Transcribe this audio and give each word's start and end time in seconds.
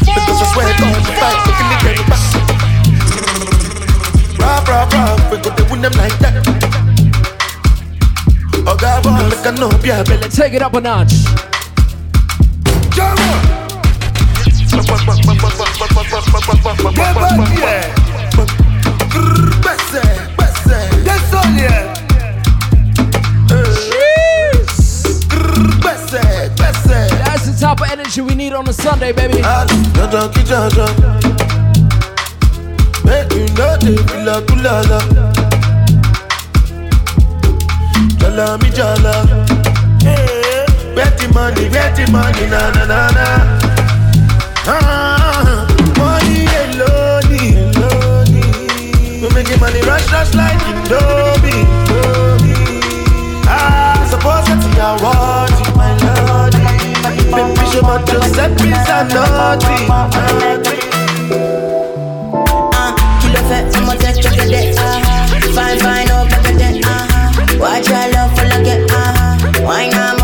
Because 0.00 0.42
I 0.42 0.52
swear 0.52 0.68
God, 0.76 1.00
the 1.00 1.12
fight, 1.16 1.40
we 1.46 1.52
to 5.56 5.64
win 5.70 5.80
them 5.80 5.92
like 5.96 6.18
that. 6.18 6.44
Oh 8.66 8.76
God, 8.76 9.04
yeah. 9.82 10.28
Take 10.28 10.52
it 10.52 10.60
up 10.60 10.74
a 10.74 10.80
notch. 10.80 11.14
Jam 12.92 13.16
on. 13.16 13.56
Besse, 19.64 20.02
besse. 20.36 20.78
That's 21.04 21.32
all, 21.32 21.50
yeah. 21.56 21.85
Energy 28.06 28.20
we 28.20 28.34
need 28.36 28.52
on 28.52 28.68
a 28.68 28.72
Sunday, 28.72 29.12
baby. 29.12 29.34
Jaja, 29.34 30.32
ki 30.32 30.42
jaja. 30.42 30.86
Make 33.04 33.34
know 33.54 33.76
the 33.82 33.96
feel 34.08 34.28
kulala. 34.46 35.00
Jala 38.18 38.58
mi 38.62 38.70
jala. 38.70 39.14
The 41.16 41.28
money, 41.34 41.68
the 41.68 42.06
money, 42.12 42.46
na 42.46 42.70
na 42.72 42.84
na 42.86 43.10
na. 43.16 43.26
Ah, 44.66 45.66
money 45.98 46.46
money 49.58 49.80
rush, 49.82 50.12
rush 50.12 50.34
like. 50.34 50.60
Indomie. 50.70 51.64
Ah, 53.48 54.06
suppose 54.10 54.46
that 54.46 54.62
you 54.62 54.80
are 54.80 54.96
what 55.02 55.16
my 55.16 55.46
lordy. 55.50 55.55
Baby, 57.32 57.62
show 57.70 57.82
my 57.82 58.02
Giuseppe 58.06 58.70
Zanotti. 58.86 59.76
Ah, 62.72 62.94
kilo 63.20 63.40
fait, 63.48 63.76
I'ma 63.76 63.94
take 63.94 64.16
you 64.16 64.30
to 64.30 64.44
the 64.46 64.74
ah. 64.78 65.00
Fine, 65.54 65.78
fine, 65.80 66.08
oh, 66.10 66.24
baby, 66.30 66.56
then 66.58 66.80
ah. 66.84 67.06
Watch 67.58 67.88
your 67.88 68.06
love 68.12 68.32
for 68.36 68.44
like 68.48 68.66
it 68.66 68.90
ah. 68.92 69.36
Why 69.62 69.88
not 69.88 70.15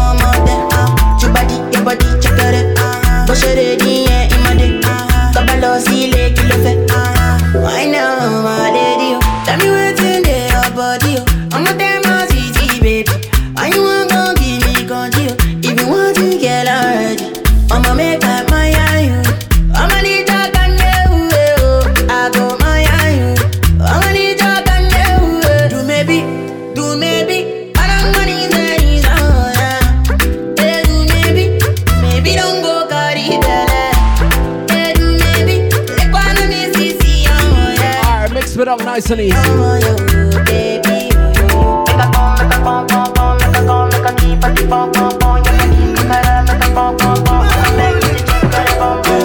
keep 44.19 44.45
a 44.45 44.51
come, 44.69 44.93
come, 44.93 45.43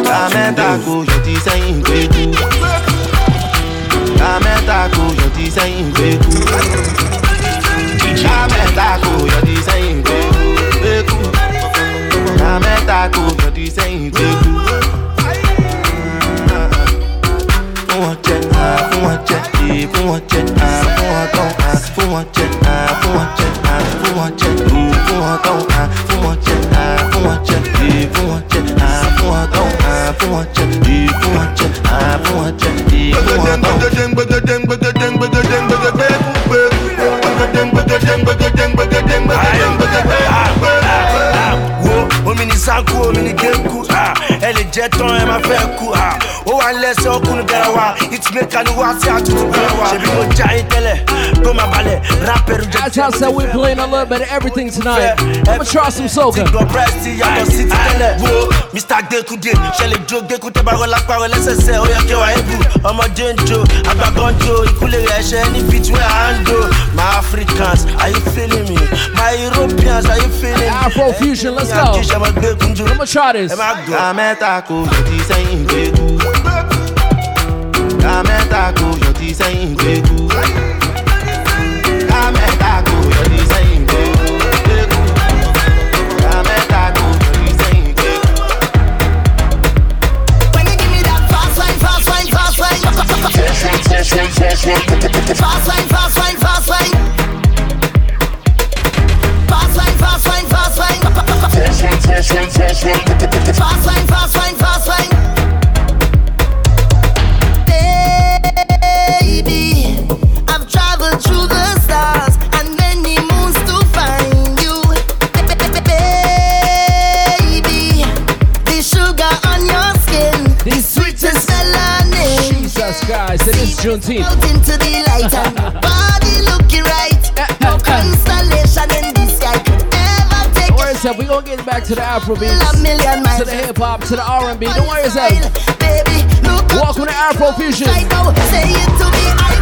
La 0.07 0.21
mẹ́ta 0.33 0.69
kò 0.85 0.93
yọ 1.09 1.17
ti 1.25 1.33
sẹ́yìn 1.45 1.77
gbẹ́kú. 1.85 2.23
La 4.19 4.31
mẹ́ta 4.43 4.79
kò 4.95 5.03
yọ 5.19 5.27
ti 5.35 5.45
sẹ́yìn 5.55 5.87
gbẹ́kú. 5.95 6.33
La 8.25 8.37
mẹ́ta 8.51 8.87
kò 9.03 9.11
yọ 9.31 9.39
ti 9.47 9.55
sẹ́yìn 9.67 9.97
gbẹ́kú. 10.81 11.17
La 12.39 12.51
mẹ́ta 12.63 12.99
ti 13.55 13.65
sẹ́yìn 13.75 14.03
gbẹ́kú. 14.15 14.86
Eh, 19.87 19.93
fún 19.93 20.07
wọn 20.09 20.19
jẹ, 20.29 20.39
ah, 20.61 20.83
fún 20.95 21.07
wọn 21.13 21.27
tán, 21.33 21.49
ah, 21.59 21.77
fún 21.95 22.07
wọn 22.13 22.23
jẹ, 22.35 22.45
ah, 22.65 22.91
fún 23.01 23.11
wọn 23.17 23.27
jẹ, 23.37 23.47
ah, 23.63 23.81
fún 24.01 24.13
wọn 24.17 24.29
jẹ, 24.39 24.49
eh, 24.49 24.93
fún 25.07 25.19
wọn 25.21 25.37
tán, 25.43 25.59
ah, 25.69 25.89
fún 26.07 26.19
wọn 26.23 26.35
jẹ, 26.45 26.55
ah, 26.75 26.99
fún 27.11 27.23
wọn 27.25 27.37
jẹ, 27.47 27.57
eh, 27.79 28.07
fún 28.13 28.25
wọn 28.29 28.41
jẹ, 28.51 28.59
ah, 28.79 29.03
fún 29.17 29.29
wọn 29.31 29.45
tán, 29.53 29.67
ah, 29.89 30.13
fún 30.19 30.29
wọn 30.33 30.45
jẹ, 30.55 30.63
eh, 30.63 31.09
fún 31.21 31.31
wọn 31.35 31.47
jẹ, 31.57 31.67
ah, 31.83 32.19
fún 32.23 32.35
wọn 32.39 32.51
jẹ, 32.61 32.69
eh, 32.69 33.25
fún 33.25 33.37
wọn 33.37 33.61
tán. 33.61 33.79
wo 41.83 42.31
omi 42.31 42.45
ni 42.45 42.55
sanku 42.55 43.01
omi 43.07 43.21
ni 43.21 43.33
genku 43.41 43.85
ah. 43.89 44.13
ẹ 44.41 44.53
lè 44.53 44.63
jẹ 44.73 44.87
tán 44.89 45.07
ẹ 45.19 45.25
máa 45.25 45.39
fẹ́ 45.39 45.59
ah. 45.95 46.13
ó 46.45 46.51
wà 46.59 46.71
lẹ́sẹ̀ 46.81 47.09
ọkùnrin 47.17 47.45
gẹ̀rẹ́ 47.47 47.73
wa 48.35 48.41
ìtìmẹ́ka 48.41 48.63
ni 48.63 48.71
wá 48.79 48.93
sí 49.01 49.07
àtúntò 49.09 49.45
bẹ̀rẹ̀ 49.51 49.79
wa 49.79 49.87
ṣèbí 49.91 50.07
mo 50.15 50.23
já 50.37 50.47
yín 50.55 50.65
tẹ́lẹ̀ 50.69 50.97
tó 51.43 51.53
máa 51.53 51.67
balẹ̀ 51.71 51.99
rápẹ̀rù 52.27 52.65
jẹ́ 52.71 52.91
That's 52.97 53.19
how 53.21 53.31
we're 53.31 53.51
playing 53.51 53.79
a 53.79 53.85
little 53.87 54.05
bit 54.05 54.21
of 54.21 54.29
everything 54.31 54.69
tonight. 54.71 55.15
I'ma 55.47 55.63
try 55.63 55.89
some 55.89 56.07
soca. 56.07 56.43
Ti 56.43 56.51
gbọ́ 56.51 56.65
breast 56.71 56.97
yàtọ̀ 57.21 57.45
sí 57.51 57.63
ti 57.69 57.75
tẹ́lẹ̀. 57.85 58.11
Wo 58.21 58.29
Mr. 58.73 58.99
Gekude 59.09 59.51
ṣẹlẹ̀ 59.79 59.99
jo 60.09 60.17
Geku 60.29 60.49
tẹ́ 60.51 60.63
bá 60.63 60.71
rọ 60.79 60.85
lápá 60.93 61.13
rẹ 61.21 61.27
lẹ́sẹsẹ 61.33 61.73
ó 61.79 61.81
oh, 61.83 61.87
yẹ 61.93 61.99
kí 62.07 62.13
wàá 62.21 62.31
ebu. 62.39 62.55
Ọmọdé 62.89 63.27
ń 63.33 63.37
jo, 63.47 63.59
àgbàgbọ́n 63.91 64.33
jo, 64.45 64.55
ìkúlẹ̀ 64.69 65.01
rẹ̀ 65.11 65.21
ṣẹ́ 65.29 65.43
ní 65.53 65.59
between 65.71 66.01
hand 66.11 66.49
o. 66.49 66.59
My 66.97 67.03
Africans, 67.21 67.81
are 68.01 68.09
you 68.09 68.21
feeling 68.35 68.65
me? 68.69 68.77
My 69.19 69.31
Europeans, 69.47 70.05
are 70.11 70.17
you 70.23 70.29
feeling 70.41 70.69
me? 70.71 70.85
Afro 70.85 71.11
fusion, 71.19 71.55
let's 71.55 71.71
go. 71.71 71.83
Kí 71.95 72.01
ṣe 72.09 72.17
máa 72.21 72.31
gbẹ́kun 72.37 72.71
jo. 72.75 72.85
I'ma 72.91 73.05
try 73.05 73.31
this. 73.33 73.51
Mẹ́ta 78.03 78.63
kò 78.77 78.87
sẹ́yìn 79.39 79.71
gbẹ́kú. 79.79 80.17
Mẹ́ta 82.35 82.73
kò 82.87 82.97
sẹ́yìn 83.49 83.81
gbẹ́kú. 83.89 85.01
Mẹ́ta 86.47 86.83
kò 86.97 87.07
sẹ́yìn 87.59 87.87
gbẹ́kú. 87.97 88.33
When 90.53 90.65
you 90.69 90.75
give 90.79 90.91
me 90.93 91.01
that 91.07 91.21
fast 91.31 91.57
line, 91.59 91.79
fast 91.83 92.07
line, 92.11 92.29
fast 92.35 92.57
line. 92.63 92.81
Fast 92.87 93.61
line, 93.65 93.81
fast 95.49 95.67
line, 95.69 95.87
fast 95.93 96.17
line. 96.19 96.37
Fast 96.37 96.46
17. 124.01 124.21
Out 124.21 124.33
into 124.49 124.77
the 124.77 125.03
light 125.07 125.33
and 125.33 125.55
body 125.81 126.41
looking 126.45 126.83
right. 126.83 127.17
No 127.61 127.77
constellation 127.77 128.89
in 128.93 129.27
sky 129.27 129.57
could 129.59 129.81
ever 129.93 130.53
take. 130.53 130.67
Don't 130.67 130.77
worry 130.77 130.91
yourself. 130.91 131.17
We 131.17 131.25
gonna 131.25 131.45
get 131.45 131.65
back 131.65 131.83
to 131.85 131.95
the 131.95 132.01
Afrobeat, 132.01 133.37
to 133.37 133.45
the 133.45 133.51
hip 133.51 133.77
hop, 133.77 134.01
to 134.05 134.15
the 134.15 134.23
R&B. 134.23 134.65
Don't 134.65 134.87
worry 134.87 135.03
yourself. 135.03 135.79
Baby, 135.79 136.25
Welcome 136.75 137.05
to 137.05 137.11
Afrofusion. 137.11 137.87
Say 137.87 138.69
it 138.69 138.97
to 138.99 139.51
me. 139.51 139.56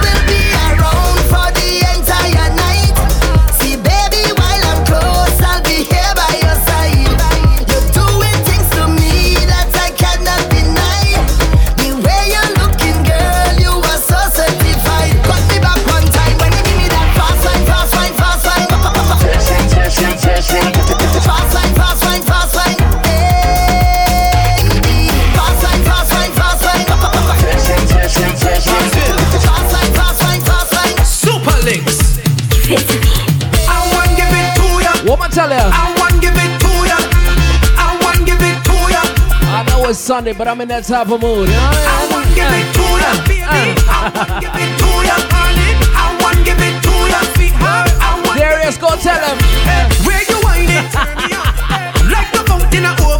Sunday, 40.05 40.33
but 40.33 40.47
I'm 40.47 40.61
in 40.61 40.67
that 40.67 40.83
type 40.83 41.09
of 41.09 41.19
mood. 41.19 41.49
You 41.49 41.57
know 41.57 41.65
I 41.65 42.05
want 42.13 42.29
to 42.29 42.35
give 42.37 42.45
it 42.45 42.69
to 42.77 42.85
ya, 43.01 43.11
baby. 43.25 43.41
Uh, 43.41 43.49
uh, 43.49 43.73
uh. 43.73 43.89
I 43.89 44.13
want 44.13 44.37
give 44.37 44.53
it 44.53 44.71
to 44.77 44.91
ya, 45.01 45.17
darling. 45.33 45.77
I 45.97 46.05
want 46.21 46.39
give 46.45 46.61
it 46.61 46.77
to 46.77 46.93
ya, 47.09 47.19
sweetheart. 47.33 47.89
I 47.97 48.21
want. 48.21 48.37
Darius, 48.37 48.77
go 48.77 48.93
tell 49.01 49.17
him. 49.17 49.37
Where 50.05 50.21
you 50.21 50.37
turn 50.93 51.17
me 51.17 51.33
on. 51.33 51.49
Like 52.13 52.29
the 52.37 52.45
fountain 52.45 52.85
of 52.85 53.14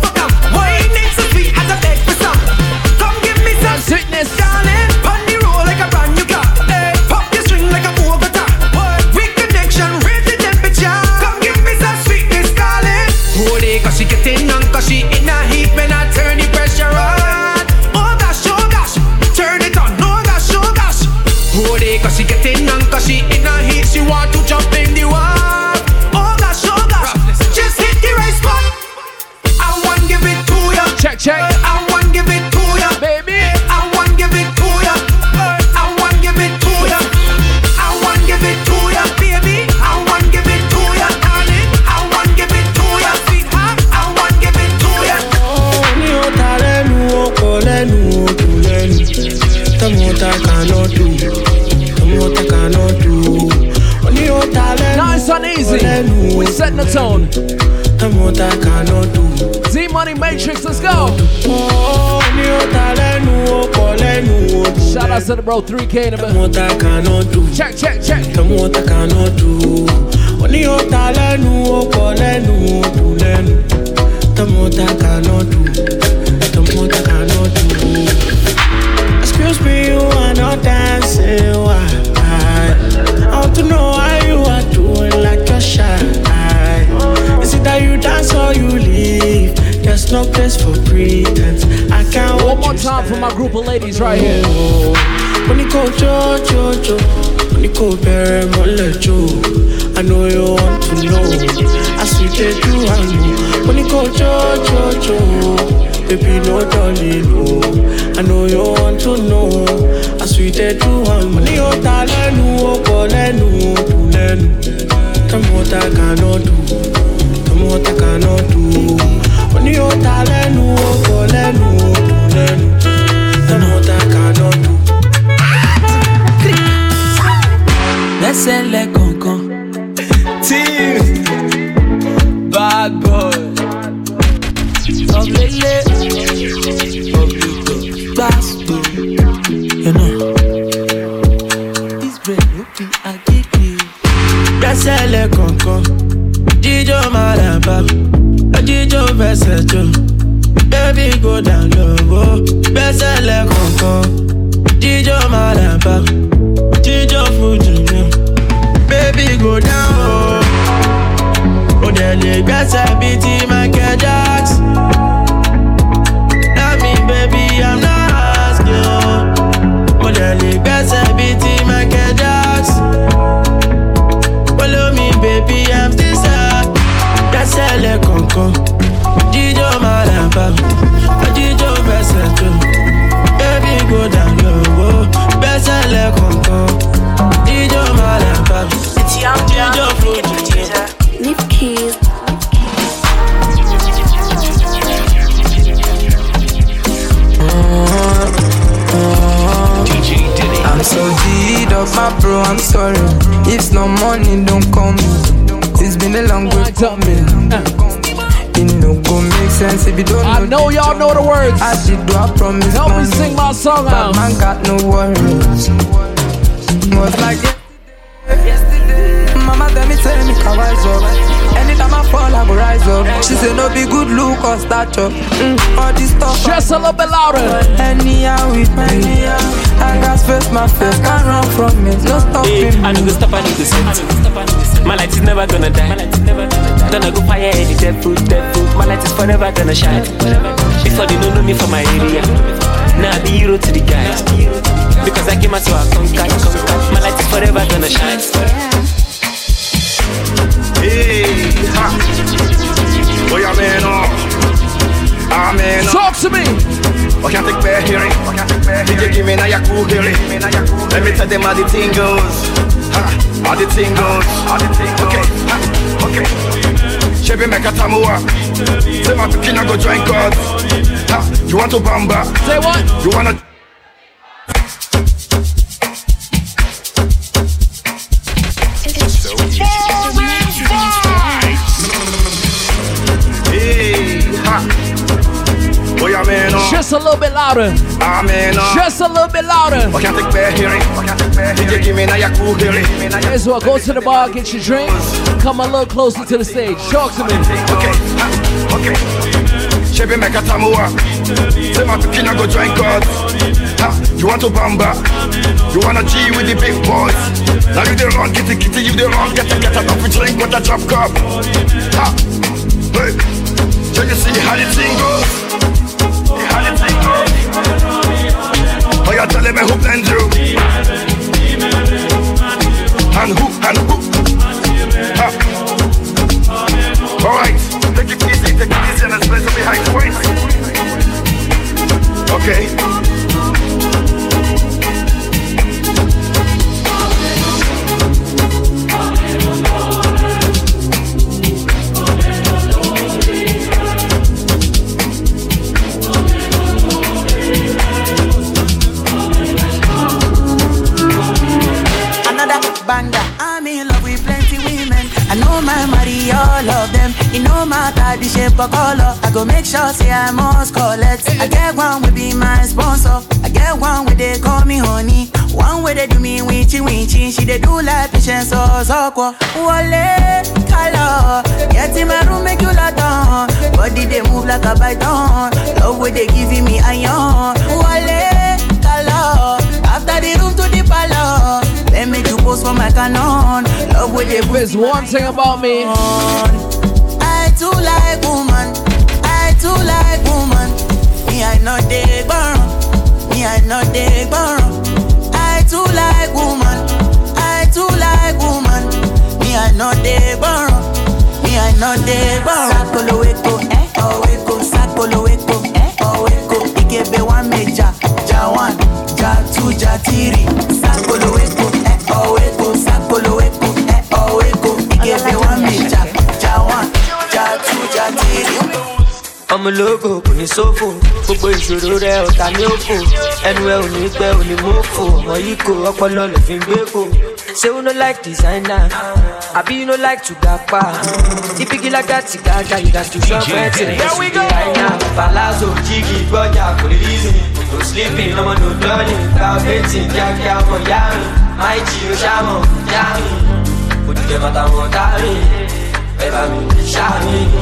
Shout 65.55 65.63
out 65.63 65.67
to 65.67 65.77
the 65.77 65.85
bro 65.85 65.87
3K 65.87 66.45
in 66.45 66.51
the 66.51 66.67
kaná 66.79 67.23
dù 67.31 67.47
Check, 67.55 67.77
check, 67.77 68.01
check. 68.03 68.23
dù. 69.37 69.87
ní 70.51 70.65
ọ̀tá 70.65 71.11
lẹ́nu 71.15 71.51
ọkọ̀ 71.79 72.07
lẹ́nu 72.19 72.53
odò 72.81 73.07
lẹ́nu 73.23 73.53
tọmọta 74.35 74.85
kaná 75.01 75.35
dù 75.51 75.59
tọmọta 76.53 76.99
kaná 77.07 77.39
dù. 77.55 77.65
Excuse 79.21 79.59
me, 79.65 79.75
you 79.91 80.01
are 80.21 80.33
not 80.33 80.61
dancing. 80.61 81.55
Why? 81.65 81.87
I 83.31 83.39
want 83.39 83.55
to 83.55 83.63
know 83.63 83.85
why 83.95 84.19
you 84.27 84.39
are 84.53 84.65
doing 84.73 85.15
like 85.25 85.47
you're 85.49 85.61
shy. 85.61 85.99
Is 87.43 87.53
it 87.53 87.63
that 87.63 87.81
you 87.81 87.95
dance 87.97 88.33
or 88.33 88.53
you 88.53 88.67
leave? 88.87 89.55
There's 89.83 90.11
no 90.11 90.25
place 90.25 90.55
for 90.61 90.75
pretense. 90.87 91.63
I 91.91 92.03
can't 92.11 92.43
One 92.43 92.59
more 92.59 92.73
time 92.73 93.05
for 93.05 93.17
my 93.25 93.31
group 93.37 93.55
of 93.55 93.65
ladies 93.65 94.01
right 94.01 94.19
here. 94.19 94.43
No. 106.73 107.61
I 108.17 108.21
know 108.21 108.45
you 108.45 108.59
want 108.63 108.99
to 109.01 109.17
know. 109.17 109.65
As 110.21 110.37
we 110.37 110.51
did 110.51 110.79
do, 110.79 111.03
I 111.05 111.21
know. 111.21 111.35
When 111.35 111.45
you 111.47 111.69
ta 111.83 112.05
lẹ́nu 112.11 112.45
ọkọ 112.73 112.97
lẹ́nu 113.13 113.45
odò 113.73 113.97
lẹ́nu, 114.15 114.47
tọmọta 115.29 115.79
cannot 115.97 116.39
do, 116.45 116.53
tọmọta 117.45 117.91
cannot 117.99 118.43
do. 118.51 118.61
When 119.53 119.65
you 119.67 119.87
ta 120.03 120.15
lẹ́nu 120.29 120.63
ọkọ 120.89 121.17
lẹ́nu 121.33 121.67
odò 121.91 122.17
lẹ́nu, 122.35 122.67
tọmọta 123.47 123.97
cannot 124.13 124.55
do. 124.63 124.71
lẹ́sẹ̀ 128.21 128.57
lẹ́kọ̀ọ̀kan. 128.73 128.94
I 232.85 232.93
me. 232.93 233.01
no 233.01 233.05
go 233.07 233.13
stop, 233.17 233.33
I 233.33 233.41
no 233.41 233.49
go 233.57 233.65
sit. 233.65 234.85
My 234.85 234.93
light 234.95 235.09
is 235.09 235.21
never 235.21 235.47
gonna 235.47 235.71
die. 235.71 236.05
Gonna 236.93 237.09
go 237.09 237.25
fire 237.25 237.49
any 237.49 237.73
dead 237.81 237.97
food, 238.03 238.21
dead 238.29 238.45
food. 238.53 238.77
My 238.77 238.85
light 238.85 239.03
is 239.03 239.11
forever 239.11 239.51
gonna 239.57 239.73
shine. 239.73 240.03
Before 240.85 241.07
they 241.09 241.17
don't 241.17 241.33
know 241.33 241.41
me 241.41 241.55
from 241.55 241.71
my 241.71 241.81
area. 241.97 242.21
Now 243.01 243.17
I 243.17 243.19
be 243.25 243.41
hero 243.41 243.57
to 243.57 243.71
the 243.73 243.81
guys. 243.81 244.21
Because 245.01 245.27
I 245.27 245.33
came 245.41 245.55
out 245.55 245.65
so 245.65 245.73
I 245.73 245.81
conquer, 245.97 246.29
conquer. 246.29 246.93
My 246.93 247.01
light 247.01 247.17
is 247.17 247.25
forever 247.33 247.65
gonna 247.65 247.89
shine. 247.89 248.21
Hey, 250.77 251.25
ha. 251.73 251.89
Oh, 253.33 253.37
yeah, 253.41 253.57
man, 253.57 253.81
oh. 253.81 254.05
Ah, 255.33 255.57
man, 255.57 255.85
oh. 255.87 255.91
Talk 255.91 256.13
to 256.21 256.29
me. 256.29 256.45
Oh, 257.25 257.29
can't 257.33 257.47
take 257.47 257.57
bad 257.65 257.81
hearing. 257.89 258.04
DJ, 258.83 259.13
give 259.13 259.25
me 259.25 259.35
now 259.35 259.45
your 259.45 259.61
hearing. 259.87 260.15
Let 260.91 261.03
me 261.03 261.11
tell 261.11 261.27
them 261.27 261.41
how 261.41 261.53
the 261.53 261.67
thing 261.69 261.91
goes. 261.93 262.35
Ha, 262.95 263.03
how 263.43 263.55
the 263.55 263.65
thing 263.71 263.93
goes. 263.95 264.25
Okay, 265.03 265.23
ha, 265.47 265.57
okay. 266.03 266.25
Chevy 267.23 267.47
make 267.47 267.65
a 267.65 267.71
tamua. 267.71 268.19
Say 269.03 269.15
my 269.15 269.27
pikin 269.27 269.57
I 269.57 269.65
go 269.65 269.77
join 269.77 270.03
God. 270.05 270.33
Ha, 271.09 271.19
you 271.47 271.57
want 271.57 271.71
to 271.71 271.77
bamba? 271.77 272.25
Say 272.45 272.59
what? 272.59 272.83
You 273.03 273.11
wanna? 273.11 273.54
Just 286.75 286.91
a 286.91 286.97
little 286.97 287.17
bit 287.17 287.31
louder. 287.31 287.71
Amen. 288.03 288.53
Just 288.75 288.99
a 288.99 289.07
little 289.07 289.29
bit 289.29 289.45
louder. 289.45 289.87
I 289.95 290.01
can't 290.01 290.11
take 290.11 290.27
bad 290.35 290.59
hearing. 290.59 290.83
DJ, 291.55 291.81
give 291.81 291.95
me 291.95 292.05
now 292.05 292.15
your 292.15 292.35
cool 292.35 292.53
hearing. 292.55 292.83
Here's 293.23 293.47
what. 293.47 293.63
Go 293.63 293.79
to 293.79 293.93
the 293.93 294.01
bar, 294.01 294.29
get 294.29 294.51
your 294.51 294.61
drink. 294.61 294.91
Come 295.39 295.61
a 295.61 295.63
little 295.63 295.85
closer 295.85 296.25
to 296.25 296.37
the 296.37 296.43
stage. 296.43 296.75
Talk 296.91 297.15
to 297.15 297.23
me. 297.23 297.31
Okay, 297.79 297.95
okay. 298.75 298.95
Chevy 299.95 300.17
make 300.17 300.35
a 300.35 300.43
tamua. 300.43 300.91
My 301.87 301.95
pikin 301.95 302.27
go 302.35 302.45
join 302.45 302.67
God. 302.75 303.07
Ha, 303.79 303.95
you 304.17 304.27
want 304.27 304.41
to 304.41 304.47
bamba? 304.51 304.99
You 305.71 305.79
wanna 305.79 306.03
G 306.03 306.29
with 306.35 306.51
the 306.51 306.59
big 306.59 306.75
boys? 306.83 307.15
Now 307.71 307.87
you 307.87 307.95
the 307.95 308.11
wrong, 308.19 308.33
kitty 308.35 308.59
kitty, 308.59 308.83
you 308.83 308.91
the 308.91 309.07
wrong, 309.15 309.33
get 309.33 309.47
a 309.47 309.55
get 309.63 309.79
a 309.79 309.87
coffee 309.87 310.11
drink 310.11 310.35
with 310.43 310.53
a 310.53 310.59
drop 310.59 310.83
cup. 310.91 311.11
Ha, 311.95 312.11
hey, 312.99 313.15
so 313.95 314.03
you 314.03 314.15
see 314.19 314.35
how 314.43 314.59
the 314.59 314.67
thing 314.75 314.91
goes? 314.99 315.84
Goes? 316.55 317.31
Oh, 319.07 319.11
you 319.11 319.27
telling 319.27 319.55
me 319.55 319.61
who 319.61 319.75
blend 319.75 320.07
you? 320.07 320.21
And 323.17 323.31
who, 323.37 323.45
and 323.67 323.77
who? 323.83 323.95
Ha. 325.19 325.27
Alright, 327.25 327.57
take 327.95 328.11
it 328.11 328.23
easy, 328.23 328.49
take 328.55 328.71
it 328.71 328.83
easy 328.89 329.03
and 329.03 329.11
let's 329.11 329.27
play 329.27 329.39
some 329.39 329.55
behind 329.55 329.81
the. 329.85 329.91
Okay. 332.35 333.14
All 356.31 356.69
of 356.69 356.91
them. 356.93 357.11
It 357.33 357.41
no 357.43 357.65
matter 357.65 358.17
the 358.19 358.27
shape 358.27 358.57
or 358.59 358.67
color. 358.69 359.13
I 359.23 359.31
go 359.33 359.45
make 359.45 359.65
sure 359.65 359.89
say 359.93 360.11
I 360.11 360.31
must 360.31 360.73
collect. 360.73 361.29
I 361.41 361.47
get 361.47 361.75
one 361.75 362.01
will 362.01 362.11
be 362.11 362.33
my 362.33 362.63
sponsor. 362.63 363.21
I 363.43 363.49
get 363.49 363.77
one 363.77 364.05
where 364.05 364.15
they 364.15 364.39
call 364.39 364.65
me 364.65 364.77
honey. 364.77 365.29
One 365.53 365.83
way 365.83 365.93
they 365.93 366.07
do 366.07 366.19
me 366.19 366.39
winchy 366.41 366.79
winchy. 366.81 367.31
She 367.31 367.45
they 367.45 367.59
do 367.59 367.81
like 367.81 368.11
patience 368.11 368.51
or 368.53 368.83
soko. 368.83 369.33
Wale 369.55 370.43
color. 370.67 371.43
Get 371.71 371.95
in 371.97 372.07
my 372.07 372.21
room 372.27 372.43
make 372.43 372.61
you 372.61 372.73
lot 372.73 372.99
on. 372.99 373.47
Body 373.75 374.05
they 374.05 374.21
move 374.23 374.45
like 374.45 374.65
a 374.65 374.75
python. 374.75 375.51
Love 375.79 375.99
where 375.99 376.11
they 376.11 376.27
giving 376.27 376.63
me 376.65 376.79
iron. 376.79 377.55
Wale 377.81 378.57
color. 378.81 379.59
After 379.85 380.17
the 380.21 380.35
room 380.39 380.53
to 380.55 380.65
the 380.73 380.83
palace. 380.87 381.44
Let 382.55 382.63
me 382.63 382.63
do 382.63 382.63
post 382.63 382.65
for 382.65 382.73
my 382.73 382.89
canon. 382.91 383.63
Love 383.93 384.13
with 384.13 384.29
the 384.29 384.41
There's 384.51 384.75
one 384.77 385.05
thing 385.05 385.25
about 385.25 385.61
me. 385.61 385.83
I 385.85 387.51
too 387.57 387.71
like 387.71 388.21
woman. 388.23 388.73
I 389.23 389.53
too 389.59 389.75
like 389.83 390.23
woman. 390.23 390.69
Me 391.27 391.43
I 391.43 391.57
not 391.63 391.81
dey 391.89 392.23
burn. 392.27 392.57
Me 393.29 393.45
I 393.45 393.59
not 393.67 393.91
dey 393.93 394.27
burn. 394.29 394.61
I 395.33 395.63
too 395.69 395.83
like 395.93 396.33
woman. 396.33 396.77
I 397.37 397.67
too 397.73 397.87
like 397.99 398.37
woman. 398.39 398.83
Me 399.39 399.55
I 399.55 399.71
not 399.75 399.95
dey 400.03 400.35
burn. 400.39 400.71
Me 401.43 401.57
I 401.57 401.71
not 401.79 401.99
dey 402.05 402.39
burn. 402.43 402.71
Sakolo 402.71 403.19
weko, 403.21 403.59
eh? 403.71 403.89
Oh 403.97 404.21
weko, 404.25 404.63
sakolo 404.63 405.25
weko, 405.27 405.65
eh? 405.75 405.91
Oh 406.01 406.25
weko. 406.27 406.65
Ikebe 406.81 407.21
one 407.25 407.49
meja, 407.49 407.91
ja 408.27 408.49
one, 408.49 408.77
ja 409.17 409.35
two, 409.53 409.71
ja 409.77 409.97
three. 409.99 410.45
Sakolo 410.79 411.31
weko, 411.35 411.64
ọmọ 419.65 419.71
ológo 419.71 420.21
kò 420.21 420.33
ní 420.37 420.45
sófò 420.47 420.87
gbogbo 421.25 421.47
ìṣòro 421.49 421.97
rẹ 422.03 422.13
ọ̀tá 422.27 422.45
ní 422.57 422.63
òfò 422.73 422.95
ẹnu 423.49 423.63
ẹ 423.73 423.75
ò 423.83 423.87
ní 423.93 424.09
pẹ́ 424.19 424.33
ò 424.39 424.41
ní 424.47 424.55
mọ́fò 424.63 425.03
ọmọ 425.17 425.33
yìí 425.45 425.55
kò 425.65 425.73
ọpọlọ 425.89 426.23
lè 426.31 426.37
fi 426.47 426.55
gbé 426.59 426.77
kò 426.93 427.01
ṣé 427.59 427.67
you 427.73 427.81
no 427.81 427.91
like 427.91 428.21
designer? 428.23 428.89
Àbí 429.55 429.73
you 429.79 429.85
no 429.85 429.95
like 429.95 430.21
to 430.27 430.33
gapa 430.43 430.81
ìbígi 431.59 431.89
lágàtì 431.89 432.37
gàgà 432.45 432.77
you 432.83 432.91
gats 432.93 433.09
to 433.09 433.19
shop 433.27 433.41
ẹ̀ 433.41 433.69
tí 433.75 433.83
ẹ̀ 433.85 434.09
sì 434.17 434.29
dé 434.35 434.45
àìná 434.59 434.87
palazzo 435.17 435.67
jígì 435.87 436.17
gbọ́jà 436.29 436.65
kò 436.79 436.85
lè 436.91 436.97
rí 437.01 437.13
mi 437.23 437.31
no 437.71 437.83
sleeping 437.89 438.33
ọmọ 438.39 438.53
no 438.61 438.69
dọ́ọ̀lì. 438.81 439.15
Gba 439.35 439.47
ọ̀bẹ́tì 439.57 439.99
kíákíá 440.13 440.53
ọmọ 440.61 440.75
yá 440.91 441.01
mi. 441.17 441.25
Máì 441.59 441.79
jí 441.89 441.99
o 442.11 442.13
ṣàmọ̀ 442.23 442.57
yá 442.93 443.03
mi. 443.21 443.31
Òdìdẹ 444.09 444.37
bàtà 444.43 444.61
wọn 444.73 444.87
dárí 444.95 445.33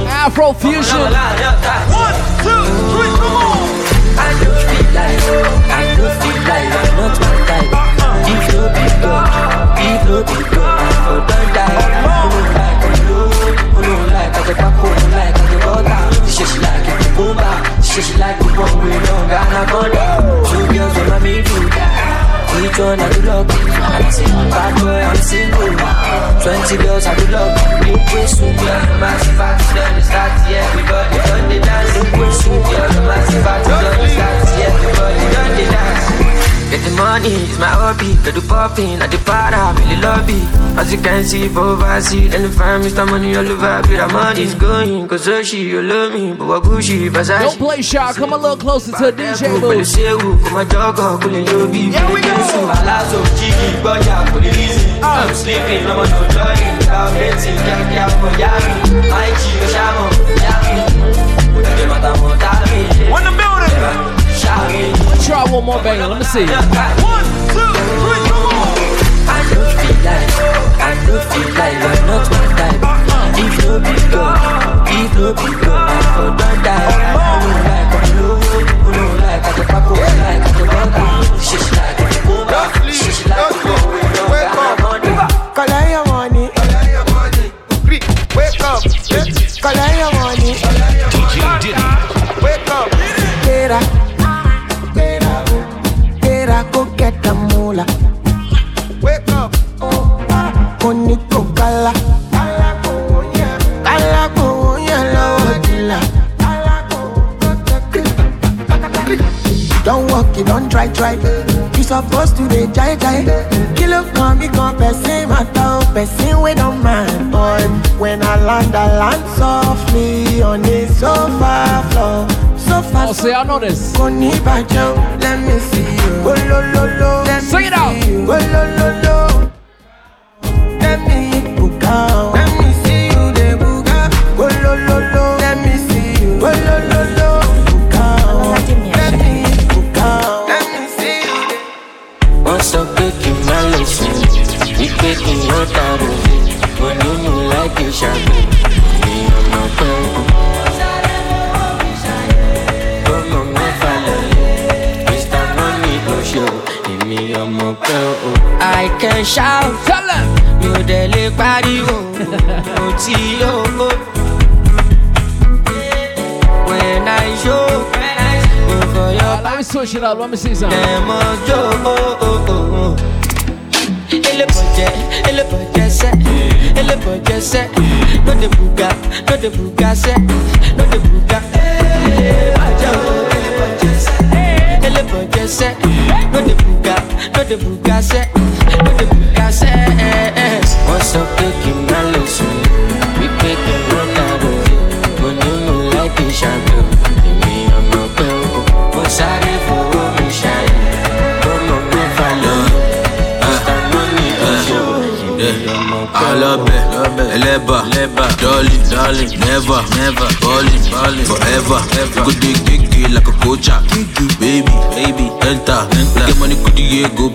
Afro 0.07 0.53
Fusion. 0.53 0.99
One, 0.99 1.11
two, 2.43 2.63
three, 2.93 3.13
come 3.19 3.35
on. 3.35 3.57
I 4.15 4.29
don't 4.39 4.61
feel 4.69 4.87
like, 4.93 5.19
I 5.69 5.95
don't 5.97 6.15
feel 6.21 6.39
like 6.47 6.69
I'm 6.73 6.89
not 6.97 7.15
my 7.19 7.33
type. 7.47 7.69
If 8.25 8.41
be 8.73 8.85
if 9.83 10.01
be 10.25 10.37
I 10.43 10.91
for 11.03 11.19
don't 11.27 11.49
die. 11.53 11.73
I 11.73 12.19
don't 12.29 12.49
like 12.53 12.81
I 12.83 12.97
know, 13.03 13.25
I 13.33 13.83
don't 13.83 14.07
like 14.13 14.33
I 14.33 14.45
like 14.47 14.61
I 14.61 14.71
like 15.11 15.37
like 18.19 18.39
me 21.23 21.41
do. 21.41 21.92
Each 22.53 22.77
one 22.77 22.99
I 22.99 23.09
do 23.09 23.21
love, 23.23 23.47
bad 23.47 24.73
boy, 24.79 25.01
I'm 25.01 25.15
single. 25.17 25.73
Twenty 26.43 26.77
girls 26.83 27.05
I 27.05 27.15
do 27.15 27.25
love, 27.33 27.57
you 27.87 27.97
play 28.09 28.27
super, 28.27 28.53
massive 29.01 29.37
party, 29.37 29.63
done 29.73 29.93
the 29.97 30.03
yeah, 30.51 30.69
everybody 30.69 31.17
done 31.17 31.49
the 31.49 31.59
dance. 31.59 31.95
You 31.97 32.03
play 32.13 32.31
super, 32.31 32.87
massive 33.09 33.43
party, 33.43 33.69
done 33.69 33.97
the 33.97 34.07
yeah, 34.13 34.69
everybody 34.69 35.33
done 35.33 35.51
the 35.57 35.65
dance. 35.71 36.22
Get 36.73 36.81
the 36.89 36.91
money, 36.97 37.29
it's 37.29 37.59
my 37.59 37.67
hobby. 37.69 38.17
Get 38.25 38.33
the 38.33 38.41
popping, 38.49 38.97
at 38.99 39.11
the 39.11 39.19
para, 39.29 39.53
I'm 39.69 39.77
in 39.77 39.89
the 40.01 40.07
lobby. 40.07 40.41
As 40.75 40.91
you 40.91 40.97
can 40.99 41.23
see, 41.23 41.47
for 41.47 41.77
overseas, 41.77 42.33
and 42.33 42.45
the 42.45 42.49
fam, 42.49 42.81
Mr. 42.81 43.05
Money 43.05 43.35
all 43.37 43.45
over. 43.47 43.81
But 43.85 43.93
the 43.93 44.07
money's 44.11 44.55
going, 44.55 45.07
cause 45.07 45.27
Hershey, 45.27 45.57
you 45.69 45.83
love 45.83 46.13
me, 46.13 46.33
but 46.33 46.47
what 46.47 46.63
Gucci, 46.63 47.09
Versace. 47.13 47.41
Don't 47.45 47.57
play 47.59 47.81
shy. 47.83 48.13
Come 48.13 48.33
a 48.33 48.37
little 48.37 48.57
closer 48.57 48.91
to 48.91 49.11
the 49.11 49.13
DJ 49.13 49.61
booth. 49.61 49.85
ṣéwù 49.93 50.29
kò 50.43 50.49
máa 50.55 50.65
jọ́gọ̀ 50.71 51.19
kò 51.21 51.27
lè 51.33 51.41
yóò 51.49 51.65
bí 51.73 51.81
pẹ̀lú 51.93 52.15
jésù. 52.25 52.59
Aláṣọ 52.77 53.19
jígì 53.37 53.67
gbọ́jà 53.81 54.17
kò 54.33 54.37
lè 54.43 54.49
rí 54.57 54.67
sí. 54.73 54.83
I'm 55.05 55.29
sleeping 55.41 55.85
ọmọ 55.91 56.03
tó 56.09 56.21
lọ́yìn 56.37 56.73
gba 56.81 56.97
ọ̀bẹ́tì 57.09 57.49
kíákíá 57.63 58.05
fọ 58.19 58.27
yá 58.41 58.51
mi. 58.65 58.73
Máìjì 59.11 59.49
ló 59.61 59.67
ṣàmọ̀ 59.75 60.07
yá 60.45 60.53
mi. 60.65 60.75
Òdìdẹ 61.57 61.85
bàtà 61.91 62.09
mọ̀ 62.21 62.33
dá 62.41 62.51
mi. 62.69 62.79
Wọ́n 63.13 63.21
ní 63.25 63.31
bíọ́dẹ̀. 63.37 63.71
Ṣá 63.83 63.91
mi. 64.69 64.93
Try 65.25 65.43
one 65.51 65.63
more 65.65 65.81
banger. 65.83 66.07
Let 66.07 66.19
me 66.19 66.25
see. 66.25 66.45
One, 66.45 67.25
two, 67.53 67.73
three, 68.01 68.21
come 68.29 68.45
on. 68.51 68.77
I 69.25 69.39
don't 69.49 69.71
feel 69.79 69.97
like, 70.03 70.29
I 70.77 70.91
don't 71.05 71.23
feel 71.31 71.49
like 71.57 71.77
you're 71.81 72.01
not 72.07 72.25
my 72.31 72.45
type. 72.57 72.77
If 73.33 73.55
no 73.65 73.73
be 73.79 73.95
God, 74.13 74.37
if 74.87 75.13
no 75.17 75.33
be 75.33 75.49
God, 75.65 75.89
I 75.89 75.99
for 76.13 76.29
don't 76.37 76.59
die. 76.63 76.73
I 76.73 77.17
don't 77.41 77.59
like, 77.65 77.93
I 77.93 78.05
know, 78.13 78.37
I 78.37 78.91
don't 78.93 79.15
like, 79.23 79.43
I 79.43 79.51
don't 79.57 79.67
pack 79.67 79.89
up, 79.89 79.97
I 79.97 79.99
like, 80.21 80.43
I 80.43 80.53
don't 80.53 80.69
butter. 80.69 81.41
Shit, 81.41 81.59
she 81.59 81.71
like, 81.73 81.97
I 81.97 82.07
don't 82.13 82.25
go 82.27 82.35
back. 82.45 82.69
Shit, 82.93 83.13
she 83.15 83.23
like, 83.29 83.39
I 83.39 83.41
don't 83.63 83.89
wait, 83.89 84.05
no, 84.13 84.23
I 84.29 84.45
got 84.53 84.75
money. 84.83 85.11
Collect 85.57 85.89
your 85.89 86.05
money. 86.13 86.45
Wake 88.35 88.61
up. 88.61 88.81
Collect 89.63 89.97
your 89.97 90.12
try, 110.87 111.15
try. 111.15 111.43
You 111.77 111.83
supposed 111.83 112.35
to 112.37 112.47
be 112.49 112.67
jai 112.73 112.95
jai. 112.95 113.23
Kill 113.75 113.93
up, 113.93 114.13
come, 114.15 114.39
become 114.39 114.75
person, 114.77 115.29
matter, 115.29 115.51
oh, 115.57 115.91
person 115.93 116.41
we 116.41 116.53
don't 116.53 116.81
mind. 116.83 117.31
But 117.31 117.67
when 117.99 118.21
I 118.23 118.43
land, 118.43 118.75
I 118.75 118.97
land 118.97 119.23
softly 119.37 120.41
on 120.41 120.61
the 120.61 120.87
sofa 120.87 121.83
floor. 121.91 122.27
Sofa 122.57 123.05
Oh, 123.09 123.13
see, 123.13 123.33
I 123.33 123.43
know 123.43 123.59
this. 123.59 123.93
Let 125.19 125.39
me 125.41 125.59
see 125.59 125.81
you. 125.81 126.23
Oh. 126.23 127.23
Let 127.25 127.43
Sing 127.43 127.59
me 127.61 127.67
it 127.67 127.73
out. 127.73 128.03
see 128.03 128.11
you. 128.11 128.25
Oh, 128.27 129.32
Let 170.15 170.29
me 170.29 170.37
see 170.37 170.53
something. 170.53 170.77
Ele 174.11 174.45
pode, 174.45 174.81
ele 175.27 175.43
pode 175.43 175.91
ser, 175.91 176.11
ele 176.77 176.97
pode 176.97 177.41
ser, 177.41 177.69
de 178.39 178.47
bugar, 178.55 178.95
No 179.29 179.37
de 179.37 179.49
bugar 179.49 179.95
Say. 179.95 180.32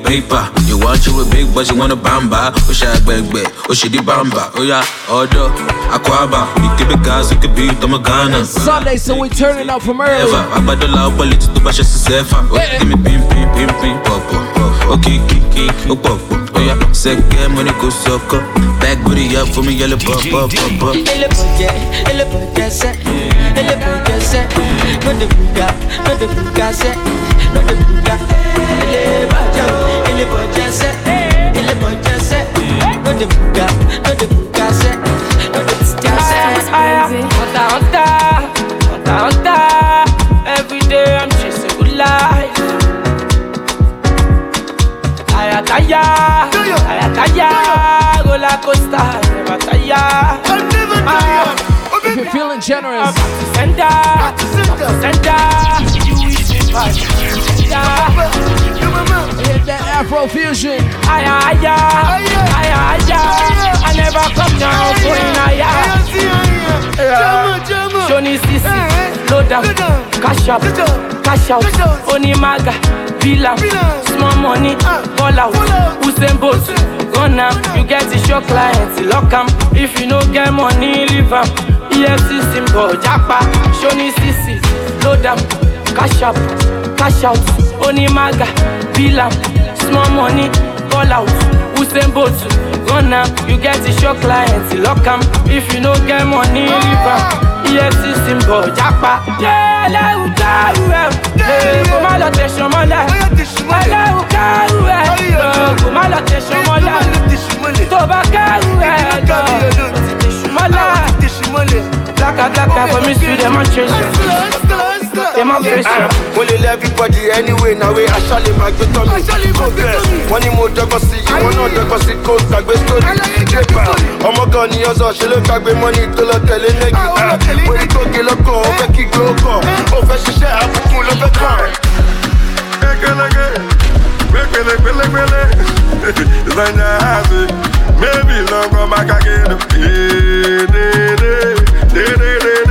paper. 0.09 0.41
You 0.65 0.81
want 0.81 1.05
you 1.07 1.21
a 1.21 1.25
big, 1.29 1.53
but 1.55 1.69
you 1.69 1.77
want 1.77 1.93
a 1.93 1.97
bamba. 1.97 2.53
Oh, 2.57 2.73
she 2.73 2.87
agbegbe, 2.87 3.45
oh, 3.69 3.75
she 3.75 3.89
di 3.89 3.99
bamba. 3.99 4.51
Oh, 4.57 4.65
yeah, 4.65 4.83
order, 5.13 5.53
aquaba. 5.93 6.49
You 6.65 6.73
could 6.81 6.89
be 6.89 6.97
guys, 7.05 7.31
you 7.31 7.39
could 7.39 7.55
be 7.55 7.69
Tamagana. 7.77 8.45
Sunday, 8.45 8.97
so 8.97 9.19
we 9.21 9.29
turning 9.29 9.69
up 9.69 9.83
from 9.83 10.01
early. 10.01 10.33
I 10.33 10.65
bought 10.65 10.81
the 10.81 10.89
love, 10.89 11.19
but 11.19 11.29
little 11.29 11.55
to 11.55 11.61
bash 11.61 11.79
us 11.79 11.93
sefa. 11.93 12.49
Give 12.81 12.89
me 12.89 12.97
pim, 12.97 13.21
pim, 13.29 13.47
pim, 13.53 13.69
pim, 13.81 13.97
popo. 14.09 14.41
pop. 14.57 14.99
Okay, 14.99 15.21
kiki, 15.29 15.69
oh, 15.93 15.97
pop. 15.97 16.19
Oh, 16.57 16.61
yeah, 16.65 16.81
second 16.93 17.55
money 17.55 17.73
go 17.77 17.91
sucker. 17.91 18.41
Back 18.81 19.05
booty 19.05 19.37
up 19.37 19.49
for 19.49 19.63
me, 19.63 19.77
yellow 19.77 19.99
pop, 19.99 20.25
pop, 20.33 20.49
pop, 20.49 20.73
pop. 20.81 20.97
Ele 20.97 21.29
porque, 21.29 21.69
ele 22.09 22.25
porque 22.33 22.71
se, 22.71 22.89
ele 23.61 23.77
porque 23.77 24.21
se. 24.25 24.41
No 25.05 25.13
de 25.21 25.27
buga, 25.37 25.69
no 26.05 26.17
de 26.17 26.27
buga 26.27 26.73
se, 26.73 26.91
no 27.53 27.61
de 27.61 27.75
buga. 27.85 28.19
Ele 28.89 29.27
va 29.27 29.39
a 29.39 29.98
Elébọ̀jẹ́ 30.19 30.19
o, 30.19 30.21
elébọ̀jẹ́ 30.21 30.69
sẹ́, 30.79 30.93
elébọ̀jẹ́ 31.59 32.17
eh, 32.17 32.21
sẹ́, 32.29 32.43
eh, 32.61 32.67
no 33.05 33.11
dey 33.19 33.29
buga, 33.33 33.67
no 34.05 34.11
dey 34.21 34.29
buga 34.35 34.67
sẹ́, 34.81 34.93
no 35.53 35.61
dey 35.69 35.79
buga 35.89 36.15
sẹ́. 36.29 36.43
Hunter, 37.39 37.67
hunter, 37.73 38.13
hunter, 38.91 39.19
hunter. 39.23 39.63
Every 40.57 40.83
day 40.93 41.09
I'm 41.23 41.31
chasing 41.39 41.73
good 41.79 41.93
life. 42.03 42.59
Ayataya, 45.39 46.03
ayataya, 46.93 47.49
roller 48.27 48.57
coaster, 48.65 49.09
never 49.35 49.59
tire. 49.67 50.07
If 52.07 52.13
you're 52.17 52.31
feeling 52.35 52.61
generous, 52.61 53.15
Center, 53.55 53.95
center, 55.03 55.41
you 55.81 55.87
is 56.29 56.49
the 56.51 56.59
vibe. 60.05 60.07
hit 60.07 60.07
that 60.07 60.07
Afro 60.07 60.29
fusion. 60.29 60.81
Aya, 61.09 61.39
aya, 61.45 61.75
aya, 62.55 62.79
aya. 62.95 63.21
I 63.85 63.93
never 63.97 64.25
come 64.35 64.55
down 64.59 64.95
for 65.03 65.17
in 65.17 65.39
aya. 65.47 65.69
Johnny 68.09 68.39
Sisi, 68.39 69.31
load 69.31 69.53
up, 69.53 69.65
cash 70.23 70.49
up, 70.49 70.63
cash 71.25 71.51
out. 71.51 71.63
Onimaga, 72.09 72.73
Villa, 73.21 73.57
small 74.07 74.37
money, 74.37 74.75
ball 75.17 75.39
out. 75.39 75.55
Usain 76.03 76.39
Bolt, 76.41 76.69
run 77.17 77.39
am. 77.39 77.55
You 77.77 77.85
get 77.87 78.09
the 78.11 78.19
show 78.27 78.41
clients, 78.41 79.01
lock 79.03 79.33
am. 79.33 79.47
If 79.77 79.99
you 80.01 80.07
no 80.07 80.21
get 80.33 80.53
money, 80.53 81.07
leave 81.07 81.33
am. 81.33 81.47
EFC 81.91 82.41
symbol, 82.53 82.95
Japa, 83.01 83.41
Johnny 83.81 84.13
Sisi, 84.13 84.59
load 85.05 85.27
up, 85.27 85.39
cash 85.95 86.23
up, 86.23 86.37
cash 86.97 87.25
out. 87.25 87.39
Onimaga, 87.81 88.47
Villa, 88.95 89.29
small 89.89 90.11
money, 90.11 90.49
ball 90.91 91.13
out. 91.13 91.29
Usain 91.81 92.11
Bolt, 92.13 92.35
run 92.91 93.13
am. 93.13 93.27
You 93.49 93.57
get 93.59 93.77
the 93.85 93.93
show 94.01 94.15
clients, 94.15 94.75
lock 94.85 95.07
am. 95.07 95.21
If 95.49 95.73
you 95.73 95.81
no 95.81 95.95
get 96.07 96.25
money, 96.27 96.67
leave 96.69 97.09
am. 97.15 97.23
EFC 97.69 98.05
symbol, 98.25 98.65
Japa. 98.77 99.13
Yeah, 99.41 99.87
ẹlẹ́rù 99.89 100.27
kárù 100.41 100.85
ẹ̀ 101.03 101.09
kò 101.91 101.97
má 102.05 102.13
lọ 102.21 102.29
tẹ̀sán 102.37 102.69
mọ́lẹ̀. 102.75 103.03
ẹlẹ́rù 103.81 104.23
kárù 104.35 104.79
ẹ̀ 104.97 105.03
kò 105.83 105.89
má 105.97 106.05
lọ 106.13 106.19
tẹ̀sán 106.29 106.61
mọ́lẹ̀. 106.69 106.99
tó 107.91 108.01
bá 108.11 108.21
kárù 108.35 108.73
ẹ̀ 108.93 108.99
lọ 109.29 109.39
tẹ̀sán 111.21 111.49
mọ́lẹ̀. 111.55 111.83
Blacka 112.17 112.45
blacka 112.55 112.83
for 112.93 113.01
me 113.07 113.13
sweet 113.15 113.39
demonstration 113.41 114.98
dem 115.37 115.51
a 115.51 115.57
fẹ́ 115.65 115.83
sùn. 115.83 116.05
mo 116.35 116.43
lè 116.49 116.57
lẹ́ 116.63 116.73
everybody 116.75 117.21
anyway 117.39 117.75
na 117.75 117.87
wey 117.97 118.07
aṣálẹ̀ 118.17 118.55
máa 118.59 118.71
gbé 118.77 118.85
tọ́ 118.95 119.03
mi. 119.07 119.11
wọ́n 120.31 120.41
ní 120.45 120.49
mo 120.57 120.65
dọ́gbọ́n 120.77 121.01
sí 121.09 121.17
yìí 121.27 121.41
wọ́n 121.45 121.55
náà 121.59 121.69
dọ́gbọ́n 121.77 122.01
sí 122.07 122.13
kó 122.27 122.33
gbàgbé 122.49 122.75
sórí 122.87 123.11
débà. 123.51 123.83
ọmọ 124.29 124.43
kan 124.53 124.65
ní 124.71 124.79
ọ̀sán 124.91 125.13
ṣe 125.19 125.27
ló 125.31 125.37
gbàgbé 125.47 125.73
mọ́ni 125.83 126.03
tó 126.17 126.23
lọ 126.31 126.37
tẹ̀lé 126.49 126.71
lẹ́gì. 126.81 127.05
mo 127.67 127.73
ní 127.79 127.87
tóge 127.95 128.21
lọ́kàn 128.29 128.57
ó 128.69 128.71
fẹ́ 128.79 128.89
kí 128.97 129.03
gbé 129.11 129.21
ó 129.31 129.33
kàn 129.45 129.61
ó 129.97 129.99
fẹ́ 130.09 130.19
ṣiṣẹ́ 130.25 130.51
àbùkù 130.63 130.99
ló 131.07 131.13
fẹ́ 131.21 131.31
kàn. 131.41 131.59
kékeré 132.81 133.27
gbẹgbẹlẹ 134.31 134.75
gbẹlẹgbẹlẹ 134.83 135.43
zanja 136.57 136.89
hazi 137.05 137.43
mebi 138.01 138.37
lọkọ 138.51 138.81
makagenu 138.93 139.57
yee 139.81 140.67
dede 140.73 141.33
dede. 141.95 142.68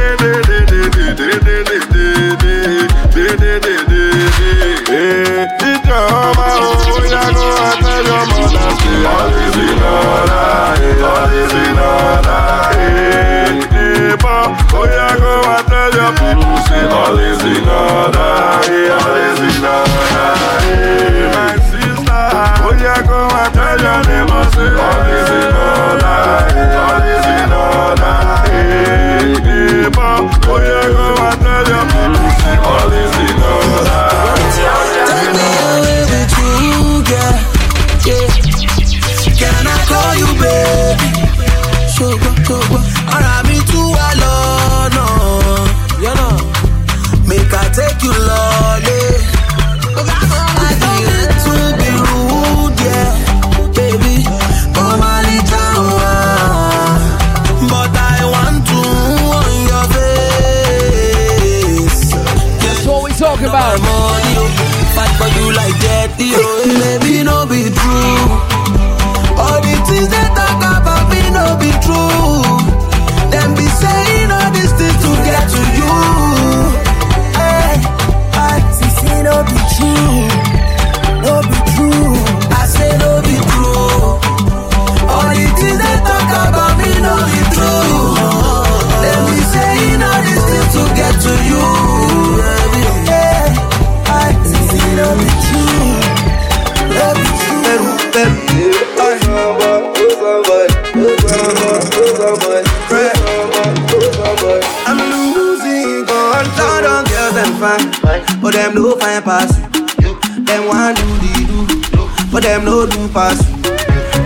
Them 112.57 112.65
no 112.65 112.85
do 112.87 113.07
pass 113.09 113.37
you. 113.49 113.55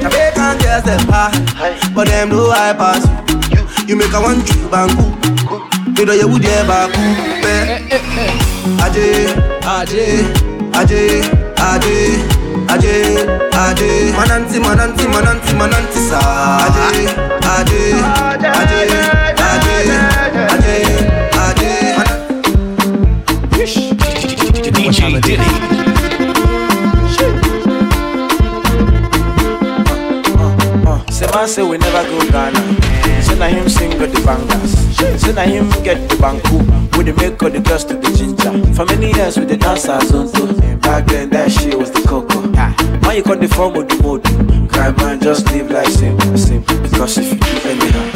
Jamaican 0.01 0.57
girls 0.59 0.83
them 0.83 1.01
high, 1.11 1.93
but 1.93 2.07
them 2.07 2.29
no 2.29 2.49
high 2.51 2.73
pass 2.73 3.03
you. 3.51 3.61
You 3.87 3.95
make 3.97 4.13
a 4.13 4.21
one 4.21 4.39
trip 4.45 4.71
bangu, 4.71 5.05
you 5.97 6.05
know 6.05 6.13
you 6.13 6.27
would 6.27 6.45
ever 6.45 6.87
cool. 6.93 7.15
Aje, 8.79 9.27
aje, 9.67 10.05
aje, 10.79 11.01
aje, 11.59 11.97
aje, 12.71 12.95
aje. 13.51 13.89
Mananti, 14.15 14.59
mananti, 14.59 15.05
mananti, 15.07 15.53
mananti 15.55 15.99
sa. 16.09 16.19
Aje, 16.65 16.87
aje, 17.55 17.81
aje, 18.59 18.81
aje, 19.49 19.75
aje, 20.47 20.75
aje. 21.43 21.71
DJ 24.71 25.19
Diddy. 25.19 25.90
Man 31.41 31.47
say 31.47 31.63
we 31.63 31.77
never 31.77 32.03
go 32.07 32.19
Ghana. 32.31 32.61
Say 33.23 33.37
na 33.39 33.47
him 33.47 33.67
sing 33.67 33.97
got 33.97 34.11
the 34.13 34.21
bangers. 34.23 35.21
Say 35.21 35.33
na 35.33 35.41
him 35.41 35.69
get 35.83 35.97
the 36.07 36.15
banku. 36.15 36.61
We 36.95 37.03
the 37.03 37.13
make 37.13 37.41
all 37.41 37.49
the 37.49 37.59
girls 37.59 37.83
to 37.85 37.95
the 37.95 38.11
ginger. 38.15 38.53
For 38.75 38.85
many 38.85 39.11
years 39.13 39.37
we 39.37 39.45
the 39.45 39.57
dancers 39.57 40.11
on 40.11 40.31
tour. 40.31 40.53
Back 40.77 41.07
then 41.07 41.31
that 41.31 41.51
shit 41.51 41.77
was 41.77 41.89
the 41.89 42.01
cocoa. 42.07 42.41
Now 43.01 43.11
you 43.11 43.23
call 43.23 43.37
the 43.37 43.47
form 43.47 43.75
of 43.75 43.87
the 43.89 43.95
mode. 44.03 44.23
Cry 44.71 44.91
man 44.91 45.19
just 45.19 45.51
live 45.51 45.71
like 45.71 45.87
simple, 45.87 46.37
simple. 46.37 46.77
Because 46.79 47.17
if 47.17 47.33
you 47.33 47.39
do 47.39 47.69
anyhow, 47.69 48.10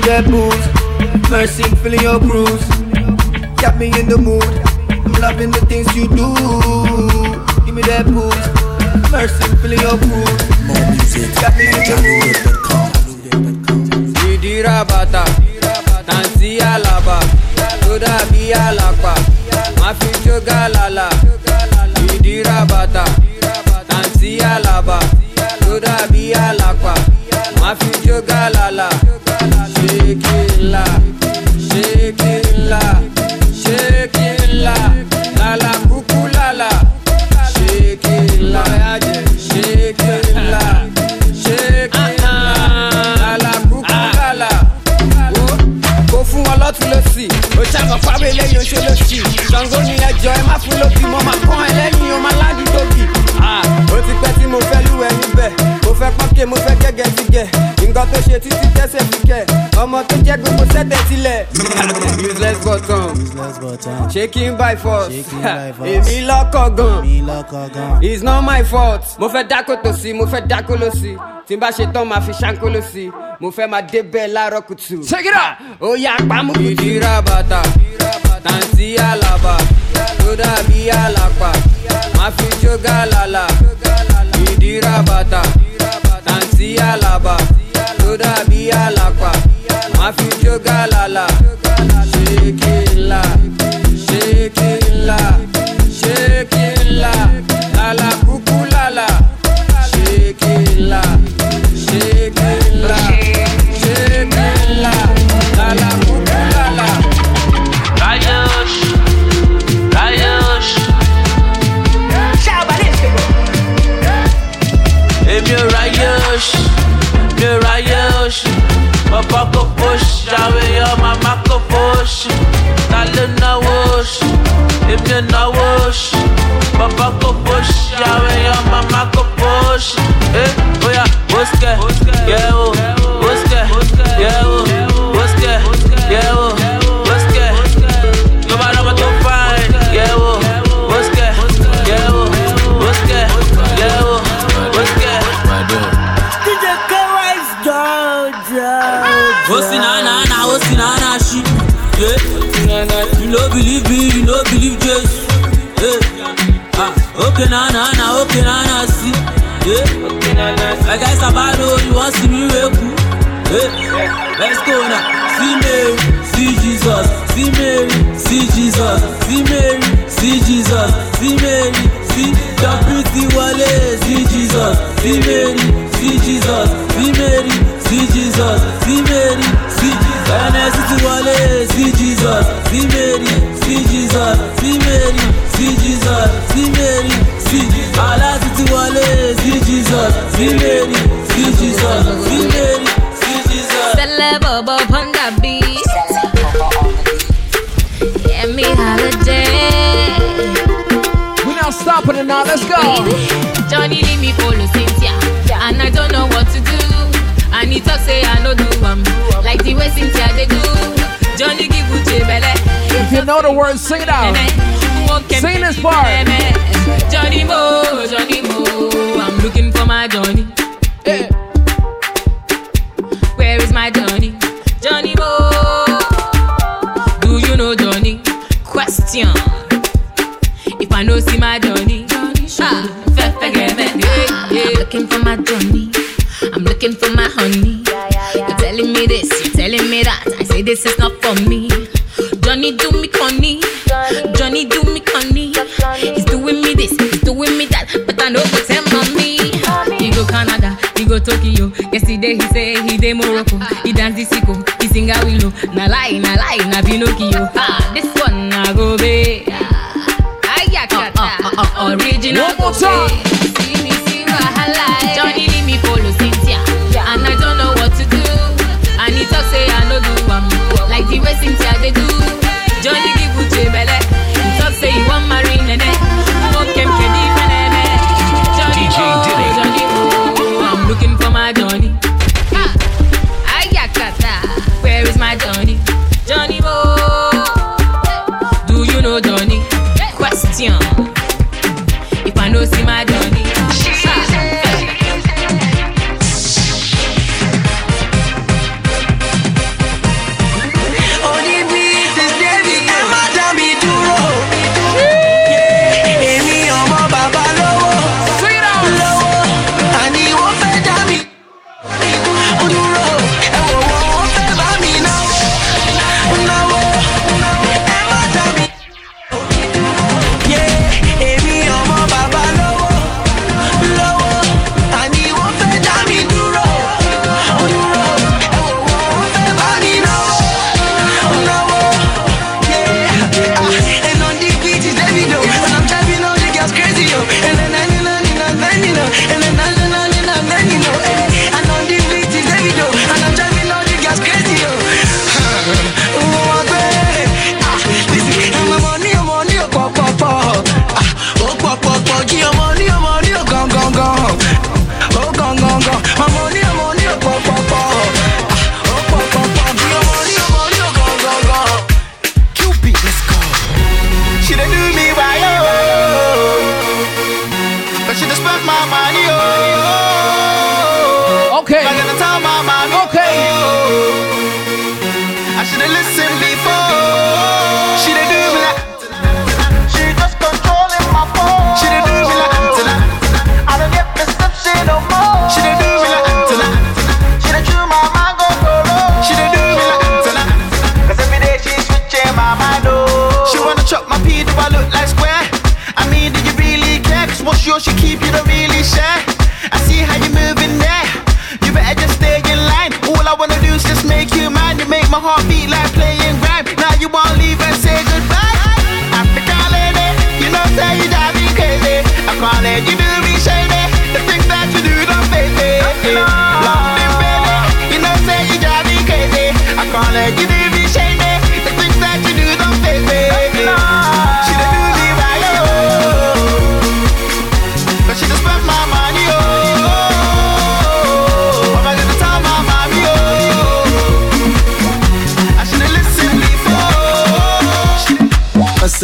me 0.00 0.06
that 0.06 0.24
booze, 0.30 1.30
mercy, 1.30 1.62
feeling 1.82 2.00
your 2.00 2.20
bruise. 2.20 2.66
Got 3.60 3.78
me 3.78 3.86
in 3.98 4.06
the 4.08 4.18
mood. 4.18 4.44
I'm 4.90 5.12
loving 5.20 5.50
the 5.50 5.60
things 5.66 5.88
you 5.96 6.06
do. 6.08 6.28
Give 7.66 7.74
me 7.74 7.82
that 7.90 8.06
booze, 8.06 8.46
mercy, 9.10 9.44
feeling 9.58 9.80
your 9.80 9.96
bruise. 9.98 10.42
More 10.66 10.86
music, 10.94 11.34
got 11.42 11.56
me 11.58 11.66
in 11.66 11.82
the 11.90 11.96
mood. 12.04 12.36
ìdíra 14.28 14.84
bàtà 14.90 15.22
tàǹtí 16.08 16.50
àlàbà 16.72 17.16
tó 17.82 17.92
dàbí 18.04 18.42
àlàpà 18.64 19.12
má 19.80 19.90
fi 30.68 31.12
jó 31.12 31.28
gàlàlà 31.28 31.88
ìdíra 32.04 32.28
bàtà 32.28 32.28
tàǹtí 32.28 32.28
àlàbà 32.28 32.28
tó 32.28 32.28
dàbí 32.28 32.28
àlàpà 32.28 32.28
má 32.28 32.28
fi 32.28 32.28
jó 32.28 32.28
gàlàlà 32.28 32.28
ṣékìlà 32.28 32.32
ṣékìlà 32.32 32.52
ṣékìlà 33.64 34.74
lálà 35.40 35.72
kúkú 35.88 36.20
lálà 36.34 36.70
ṣékìlà 37.54 38.64
ṣékìlà 39.48 40.64
ṣékìlà 41.42 42.32
lálà 43.22 43.52
kúkú 43.70 43.96
lálà 44.18 44.50
kó 46.10 46.18
fún 46.28 46.42
wọn 46.46 46.56
lọ́tún 46.62 46.88
lọ́sì 46.92 47.24
ó 47.58 47.62
ṣàmọ̀ 47.72 47.98
fáwọn 48.04 48.26
eléyìí 48.30 48.58
oṣù 48.62 48.76
lọ́sì. 48.86 49.18
Ṣàngó 49.50 49.78
ni 49.86 49.94
ẹjọ́ 50.08 50.32
ẹ 50.38 50.42
má 50.48 50.54
fún 50.62 50.74
lóbi 50.80 51.02
mo 51.12 51.18
máa 51.26 51.38
kọ́ 51.48 51.56
ẹ 51.66 51.70
lẹ́yìn 51.78 52.12
o 52.14 52.18
máa 52.24 52.36
ládùú 52.40 52.64
tóbi. 52.74 53.02
ó 53.94 53.96
ti 54.06 54.12
pẹ́ 54.22 54.32
tí 54.38 54.44
mo 54.52 54.58
fẹ́ 54.68 54.80
lúwẹ̀ 54.86 55.10
níbẹ̀. 55.20 55.50
mo 55.58 55.77
fẹ́ 56.00 56.10
pọ́nkẹ́ 56.18 56.46
mo 56.50 56.56
fẹ́ 56.56 56.74
gẹ́gẹ́ 56.82 57.08
ti 57.16 57.24
gẹ̀ 57.34 57.46
nǹkan 57.88 58.06
tó 58.12 58.18
ṣe 58.26 58.36
títí 58.42 58.66
tẹ́sẹ̀ 58.76 59.02
fi 59.10 59.18
kẹ̀. 59.28 59.42
Ọmọ 59.82 59.98
tó 60.08 60.16
jẹ́ 60.26 60.36
gbogbo 60.42 60.64
sẹ́tẹ̀ 60.72 60.98
sílẹ̀. 61.08 61.40
useless 62.28 62.58
button. 62.64 64.10
Shaking 64.12 64.56
by 64.56 64.74
force. 64.76 65.08
Èmi 65.92 66.16
lọ́kọ̀ 66.30 66.66
gan. 66.76 68.02
It's 68.02 68.22
not 68.22 68.42
my 68.44 68.62
fault. 68.62 69.02
Mo 69.18 69.28
fẹ́ 69.28 69.44
dákò 69.50 69.74
tó 69.82 69.90
sí 69.92 70.12
mo 70.12 70.24
fẹ́ 70.26 70.46
dákò 70.50 70.74
ló 70.80 70.90
sí 71.00 71.12
tí 71.46 71.54
n 71.56 71.60
bá 71.60 71.70
ṣe 71.70 71.84
tán 71.92 72.04
máa 72.08 72.20
fi 72.20 72.32
ṣáńkó 72.32 72.68
ló 72.74 72.80
sí 72.92 73.10
mo 73.40 73.48
fẹ́ 73.50 73.66
máa 73.72 73.82
débẹ̀ 73.82 74.26
láàárọ̀ 74.34 74.62
kùtù. 74.68 74.96
Check 75.08 75.24
it 75.26 75.34
out. 75.34 75.54
ó 75.80 75.96
yá 75.96 76.14
pamọ́. 76.28 76.54
ìdíra 76.70 77.22
bàtà. 77.26 77.60
Tàǹtí 78.44 78.96
àlàbà. 79.10 79.54
Tó 80.20 80.30
dàbí 80.40 80.80
àlàpà. 80.90 81.50
Má 82.16 82.26
fi 82.36 82.46
jó 82.62 82.72
gàlàlà. 82.84 83.44
ìdíra 84.44 85.02
bàtà 85.08 85.42
tàǹtí 86.38 86.68
àlàbà 86.90 87.36
tó 87.98 88.10
dàbí 88.22 88.60
àlàpà 88.84 89.30
má 89.98 90.06
fi 90.16 90.26
jó 90.42 90.54
gàlàlà. 90.66 91.26
ṣékìlà 92.12 93.22
ṣékìlà 94.06 95.18
ṣékìlà 96.00 97.14
lálà 97.76 98.10
kúkú 98.26 98.56
lálà. 98.74 99.08
ṣékìlà 99.90 101.02
ṣékìlà 101.84 102.37
ló 123.14 123.24
náwó 123.40 123.72
oṣù? 123.98 124.28
Èmi 124.92 125.12
ò 125.18 125.20
náwó 125.32 125.64
oṣù. 125.88 126.18
Bàbá 126.78 127.06
kò 127.22 127.30
push, 127.44 127.74
àwọn 128.10 128.30
èèyàn 128.36 128.62
màmá 128.72 129.00
kò 129.14 129.22
push. 129.38 129.88
Eh, 130.42 130.50
oya, 130.86 131.04
bóṣkẹ̀, 131.30 131.74
yẹ̀ 132.30 132.52
o, 132.54 132.66
bóṣkẹ̀, 132.78 132.94
okay 157.38 157.50
na 157.54 157.70
na 157.70 157.86
na, 157.94 158.06
okay 158.18 158.42
na 158.42 158.66
na 158.66 158.82
si. 158.90 159.14
Yeah. 159.62 159.86
Like 160.90 161.06
I 161.06 161.14
sabado, 161.22 161.70
oh, 161.70 161.78
you 161.86 161.94
want 161.94 162.10
see 162.18 162.26
me 162.26 162.50
wake 162.50 162.74
Yeah. 163.54 164.34
Let's 164.42 164.58
know 213.42 213.52
the 213.52 213.58
words, 213.58 213.80
sing 213.80 214.02
it 214.02 214.08
out. 214.08 214.34
Sing 215.30 215.60
this 215.60 215.80
part. 215.80 216.06
Johnny 217.10 217.44
Mo, 217.44 218.06
Johnny 218.08 218.42
Mo, 218.42 218.90
I'm 219.20 219.38
looking 219.42 219.72
for 219.72 219.86
my 219.86 220.08
Johnny. 220.08 220.57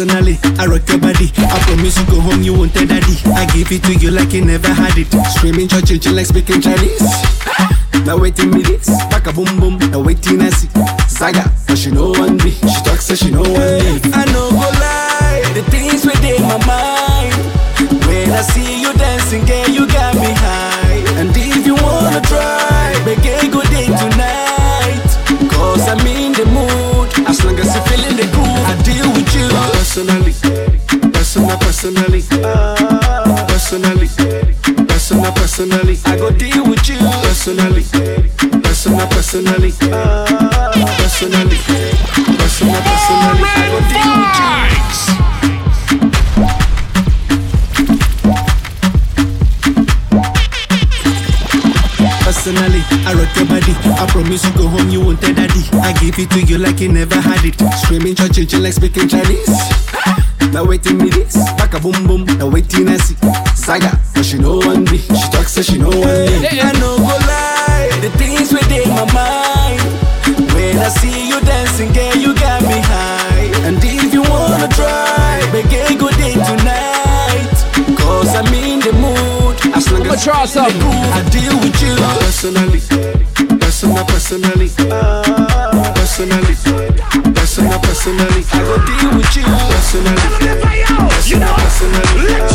personally. 0.05 0.37
I 0.59 0.65
rock 0.65 0.87
your 0.89 0.99
body. 0.99 1.31
I 1.37 1.59
promise 1.65 1.97
you 1.99 2.05
go 2.05 2.19
home, 2.19 2.41
you 2.41 2.53
won't 2.53 2.73
tell 2.73 2.85
daddy. 2.85 3.17
I 3.35 3.45
give 3.45 3.71
it 3.71 3.83
to 3.83 3.93
you 3.95 4.11
like 4.11 4.33
you 4.33 4.45
never 4.45 4.67
had 4.67 4.97
it. 4.97 5.07
Screaming 5.31 5.67
church, 5.67 5.99
chill 6.01 6.13
like 6.13 6.25
speaking 6.25 6.61
Chinese. 6.61 7.01
Now 8.05 8.17
waiting 8.17 8.51
me 8.51 8.61
this, 8.61 8.87
back 9.09 9.27
a 9.27 9.33
boom 9.33 9.59
boom. 9.59 9.77
Now 9.91 10.01
waiting 10.01 10.41
I 10.41 10.49
see 10.49 10.69
saga, 11.07 11.51
but 11.67 11.77
she 11.77 11.91
know 11.91 12.11
one 12.11 12.37
me. 12.37 12.51
She 12.51 12.81
talks 12.85 13.05
so 13.05 13.15
she 13.15 13.31
know 13.31 13.41
one 13.41 13.81
be. 13.81 14.11
I 14.13 14.25
know 14.29 14.49
go 14.51 14.69
lie, 14.77 15.41
the 15.53 15.63
things 15.71 16.05
within 16.05 16.41
my 16.43 16.59
mind. 16.65 17.33
When 18.05 18.29
I 18.31 18.41
see 18.41 18.81
you 18.81 18.93
dancing, 18.93 19.45
girl, 19.45 19.69
you 19.69 19.87
got 19.87 20.15
me 20.15 20.31
high. 20.37 21.01
And 21.19 21.29
if 21.35 21.65
you 21.65 21.75
wanna 21.75 22.21
try, 22.21 22.93
make 23.05 23.25
a 23.25 23.49
good 23.49 23.67
day 23.69 23.85
tonight. 23.85 25.01
Cause 25.49 25.87
I'm 25.87 26.05
in 26.05 26.33
the 26.33 26.45
mood 26.45 26.94
long 27.55 27.65
as 27.65 27.75
you're 27.75 27.85
feeling 27.85 28.17
the 28.17 28.27
groove, 28.33 28.47
I 28.47 28.75
deal 28.83 29.11
with 29.11 29.35
you. 29.35 29.47
Personally, 29.73 30.33
personal, 31.11 31.57
personally, 31.57 32.21
personally, 33.47 34.07
personal, 34.87 35.31
personally, 35.33 35.97
I 36.05 36.17
go 36.17 36.31
deal 36.31 36.67
with 36.67 36.87
you. 36.89 36.97
Personally, 37.23 37.83
personal, 38.61 39.07
personally, 39.07 39.71
personally, 40.99 41.57
personal, 42.37 42.81
personally, 42.81 43.49
I 43.55 43.67
go 43.71 43.79
deal 43.89 44.11
with 44.19 44.89
you. 44.89 44.94
I 53.05 53.13
rock 53.13 53.35
your 53.35 53.45
body. 53.45 53.73
I 54.01 54.05
promise 54.09 54.43
you 54.45 54.51
go 54.53 54.67
home, 54.67 54.89
you 54.89 55.01
won't 55.01 55.21
tell 55.21 55.33
daddy. 55.33 55.61
I 55.81 55.93
give 55.99 56.17
it 56.19 56.29
to 56.31 56.41
you 56.41 56.57
like 56.57 56.79
you 56.79 56.89
never 56.89 57.19
had 57.19 57.45
it. 57.45 57.55
Screaming, 57.85 58.15
church, 58.15 58.35
changing 58.35 58.63
like 58.63 58.73
speaking 58.73 59.07
Chinese. 59.07 59.49
Now 60.51 60.63
waiting 60.65 60.97
me 60.97 61.09
this, 61.09 61.35
back 61.57 61.73
a 61.73 61.79
boom 61.79 62.07
boom. 62.07 62.25
Now 62.37 62.47
waiting 62.47 62.87
I 62.87 62.97
see 62.97 63.15
saga, 63.55 63.99
but 64.13 64.23
she 64.23 64.37
know 64.37 64.57
one 64.57 64.85
we. 64.85 64.99
She 64.99 65.27
talks 65.31 65.53
so 65.53 65.61
she 65.61 65.77
know 65.77 65.89
one 65.89 66.01
day. 66.01 66.61
I 66.61 66.71
know 66.79 66.97
go 66.97 67.15
lie, 67.27 67.89
the 68.01 68.09
things 68.17 68.53
within 68.53 68.87
my 68.89 69.05
mind. 69.13 69.81
When 70.53 70.77
I 70.77 70.89
see 70.89 71.27
you 71.27 71.39
dancing, 71.41 71.91
girl, 71.93 72.15
you 72.15 72.34
Albatross 80.15 80.55
up. 80.55 80.71
I 80.71 81.27
deal 81.29 81.59
with 81.59 81.75
you 81.81 81.93
personally. 82.23 82.79
Personal, 83.59 84.05
personally. 84.05 84.69
Personally. 85.99 86.55
Personal, 87.35 87.79
personally. 87.81 88.43
I 88.47 88.63
go 88.63 88.77
deal 88.87 89.11
with 89.11 89.35
you 89.35 89.43
personally. 89.43 90.15
You 91.27 91.39
know, 91.39 91.53
personally. 91.55 92.54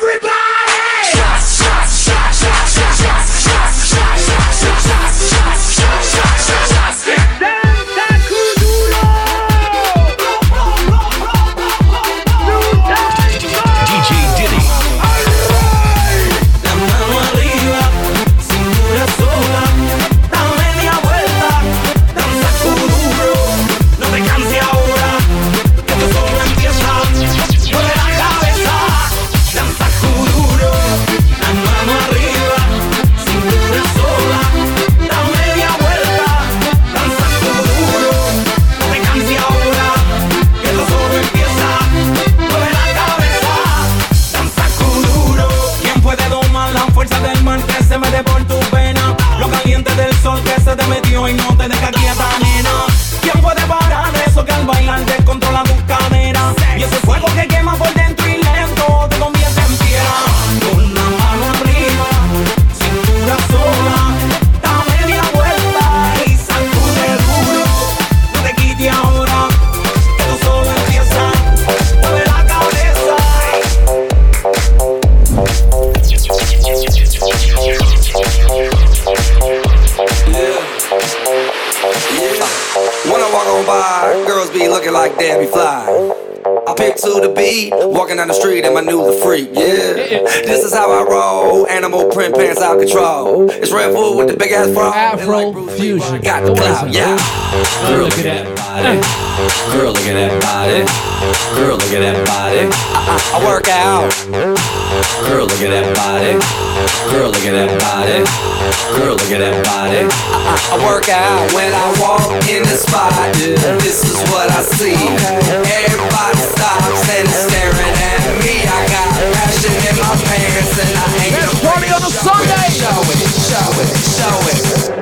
nigga 94.61 95.02
big 95.13 95.21
ass 95.21 95.27
fro. 95.27 95.51
Afro 95.51 95.67
fusion. 95.77 96.21
Got 96.21 96.45
the 96.47 96.55
clout, 96.55 96.93
yeah. 96.93 97.17
Girl, 97.89 98.05
look 98.05 98.19
at 98.19 98.25
that 98.25 98.47
body. 98.57 99.01
Girl, 99.73 99.93
look 99.93 100.07
at 100.07 100.15
that 100.15 100.33
body. 100.41 100.85
Girl, 101.57 101.77
look 101.77 101.93
at 101.93 102.01
that 102.01 102.19
body. 102.27 102.65
I, 102.73 103.15
I 103.33 103.39
work 103.45 103.69
out. 103.69 104.09
Girl, 105.29 105.47
look 105.47 105.61
at 105.61 105.71
that 105.71 105.89
body. 105.97 106.33
Girl, 107.11 107.29
look 107.31 107.45
at 107.45 107.53
that 107.53 107.73
body. 107.81 108.19
Girl, 108.97 109.15
look 109.17 109.31
at 109.33 109.41
that 109.41 109.57
body. 109.65 110.03
I, 110.09 110.55
I 110.73 110.77
work 110.85 111.09
out 111.09 111.53
when 111.53 111.73
I 111.73 111.87
walk 112.01 112.29
in 112.49 112.63
the 112.63 112.77
spot. 112.77 113.13
This 113.37 114.05
is 114.05 114.17
what 114.33 114.49
I 114.51 114.63
see. 114.63 114.97
Everybody 114.97 116.41
stops 116.41 117.05
and 117.13 117.29
is 117.29 117.37
staring 117.49 117.97
at 118.01 118.23
me. 118.45 118.65
I 118.65 118.81
got 118.89 119.09
passion 119.37 119.73
in 119.73 119.97
my 120.01 120.13
pants 120.17 120.77
and 120.81 120.95
I 120.97 121.07
ain't 121.25 121.35
Let's 121.37 121.61
party 121.61 121.89
on 121.93 122.03
a 122.03 122.11
Sunday. 122.11 122.69
Show 122.73 122.97
it, 123.13 123.21
show 123.49 123.69
it, 123.81 123.91
show 124.17 124.99
it. 124.99 125.02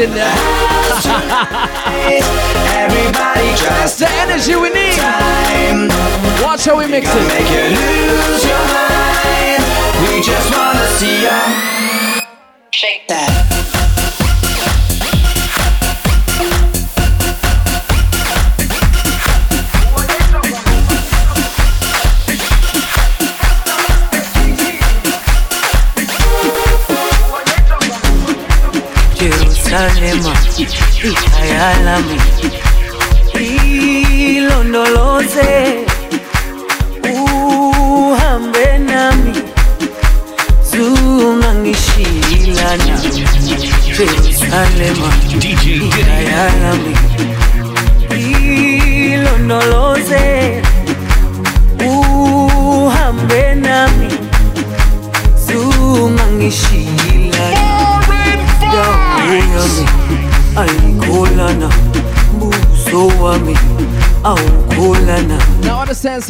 In 0.00 0.14
the 0.14 0.24
house. 0.24 1.04
Everybody 2.72 3.52
just 3.54 3.98
the 3.98 4.08
energy 4.24 4.56
we 4.56 4.70
need. 4.70 4.96
Time. 4.96 5.88
Watch 6.42 6.64
how 6.64 6.78
we 6.78 6.86
mix 6.86 7.06
it. 7.12 7.28
make 7.28 7.50
you 7.50 7.76
lose 7.76 8.44
your 8.44 8.64
mind. 8.72 9.62
We 10.08 10.22
just 10.22 10.56
wanna 10.56 10.86
see 10.96 11.22
you 11.22 11.89
I 31.62 31.82
love 31.82 32.10
you. 32.10 32.19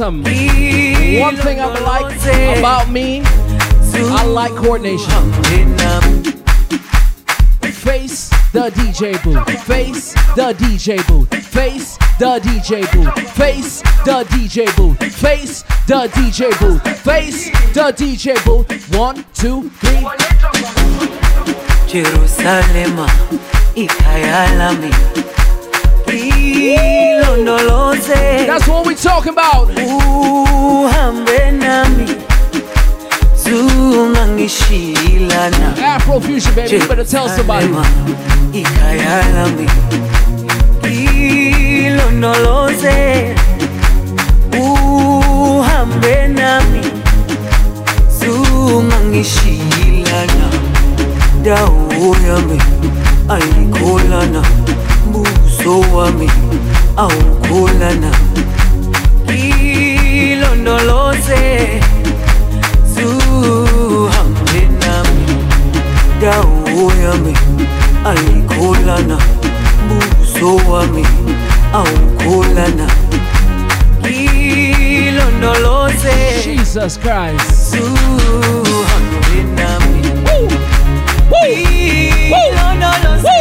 Understand. 0.01 1.21
One 1.21 1.37
thing 1.37 1.61
I 1.61 1.67
like 1.81 2.59
about 2.59 2.91
me, 2.91 3.23
I 3.23 4.25
like 4.25 4.53
coordination. 4.53 5.13
Um, 5.13 6.23
Face 7.71 8.31
the 8.53 8.71
DJ 8.71 9.23
booth. 9.23 9.65
Face 9.65 10.15
the 10.35 10.55
DJ 10.55 11.07
booth. 11.07 11.29
Face 11.47 11.97
the 12.19 12.41
DJ 12.41 12.91
booth. 12.93 13.31
Face 13.37 13.83
the 14.05 14.25
DJ 14.31 14.77
booth. 14.77 14.99
Face 15.17 15.63
the 15.87 16.09
DJ 16.15 16.59
booth. 16.61 16.99
Face 17.01 17.51
the 17.75 17.93
DJ 17.93 18.45
booth. 18.45 18.97
One, 18.97 19.25
two, 19.35 19.71
three. 19.81 20.07
Jerusalema 21.87 23.11
ikhaya 23.75 24.49
That's 28.51 28.67
what 28.67 28.85
we're 28.85 28.97
talking 28.97 29.33
about 29.33 29.69
uhambe 29.69 31.53
nami 31.53 32.07
Shilana. 34.51 35.75
Afrofusion, 35.77 36.55
baby. 36.57 36.77
You 36.77 36.89
better 36.89 37.05
tell 37.05 37.29
somebody. 37.29 37.69
Ikayalami. 38.53 39.67
Ilondoloze. 41.81 43.35
Uhambe 44.59 46.29
nami. 46.35 46.83
Sungangishilana. 48.19 50.49
Dawo 51.45 52.17
yami. 52.27 52.59
Ayikholana. 53.29 54.43
Buso 55.13 55.81
wami. 55.95 56.29
Ilondoloze. 60.31 61.43
Zuhambe 62.95 64.61
nami. 64.81 65.25
Dawo 66.21 66.93
yami. 67.03 67.35
Ayikholana. 68.05 69.19
Buso 69.89 70.51
wami. 70.71 71.05
Ilondoloze. 75.09 76.17
Jesus 76.45 76.99
Christ. 76.99 77.51
Zuhambe 77.71 79.39
nami. 79.57 80.01
Ilondoloze. 82.29 83.41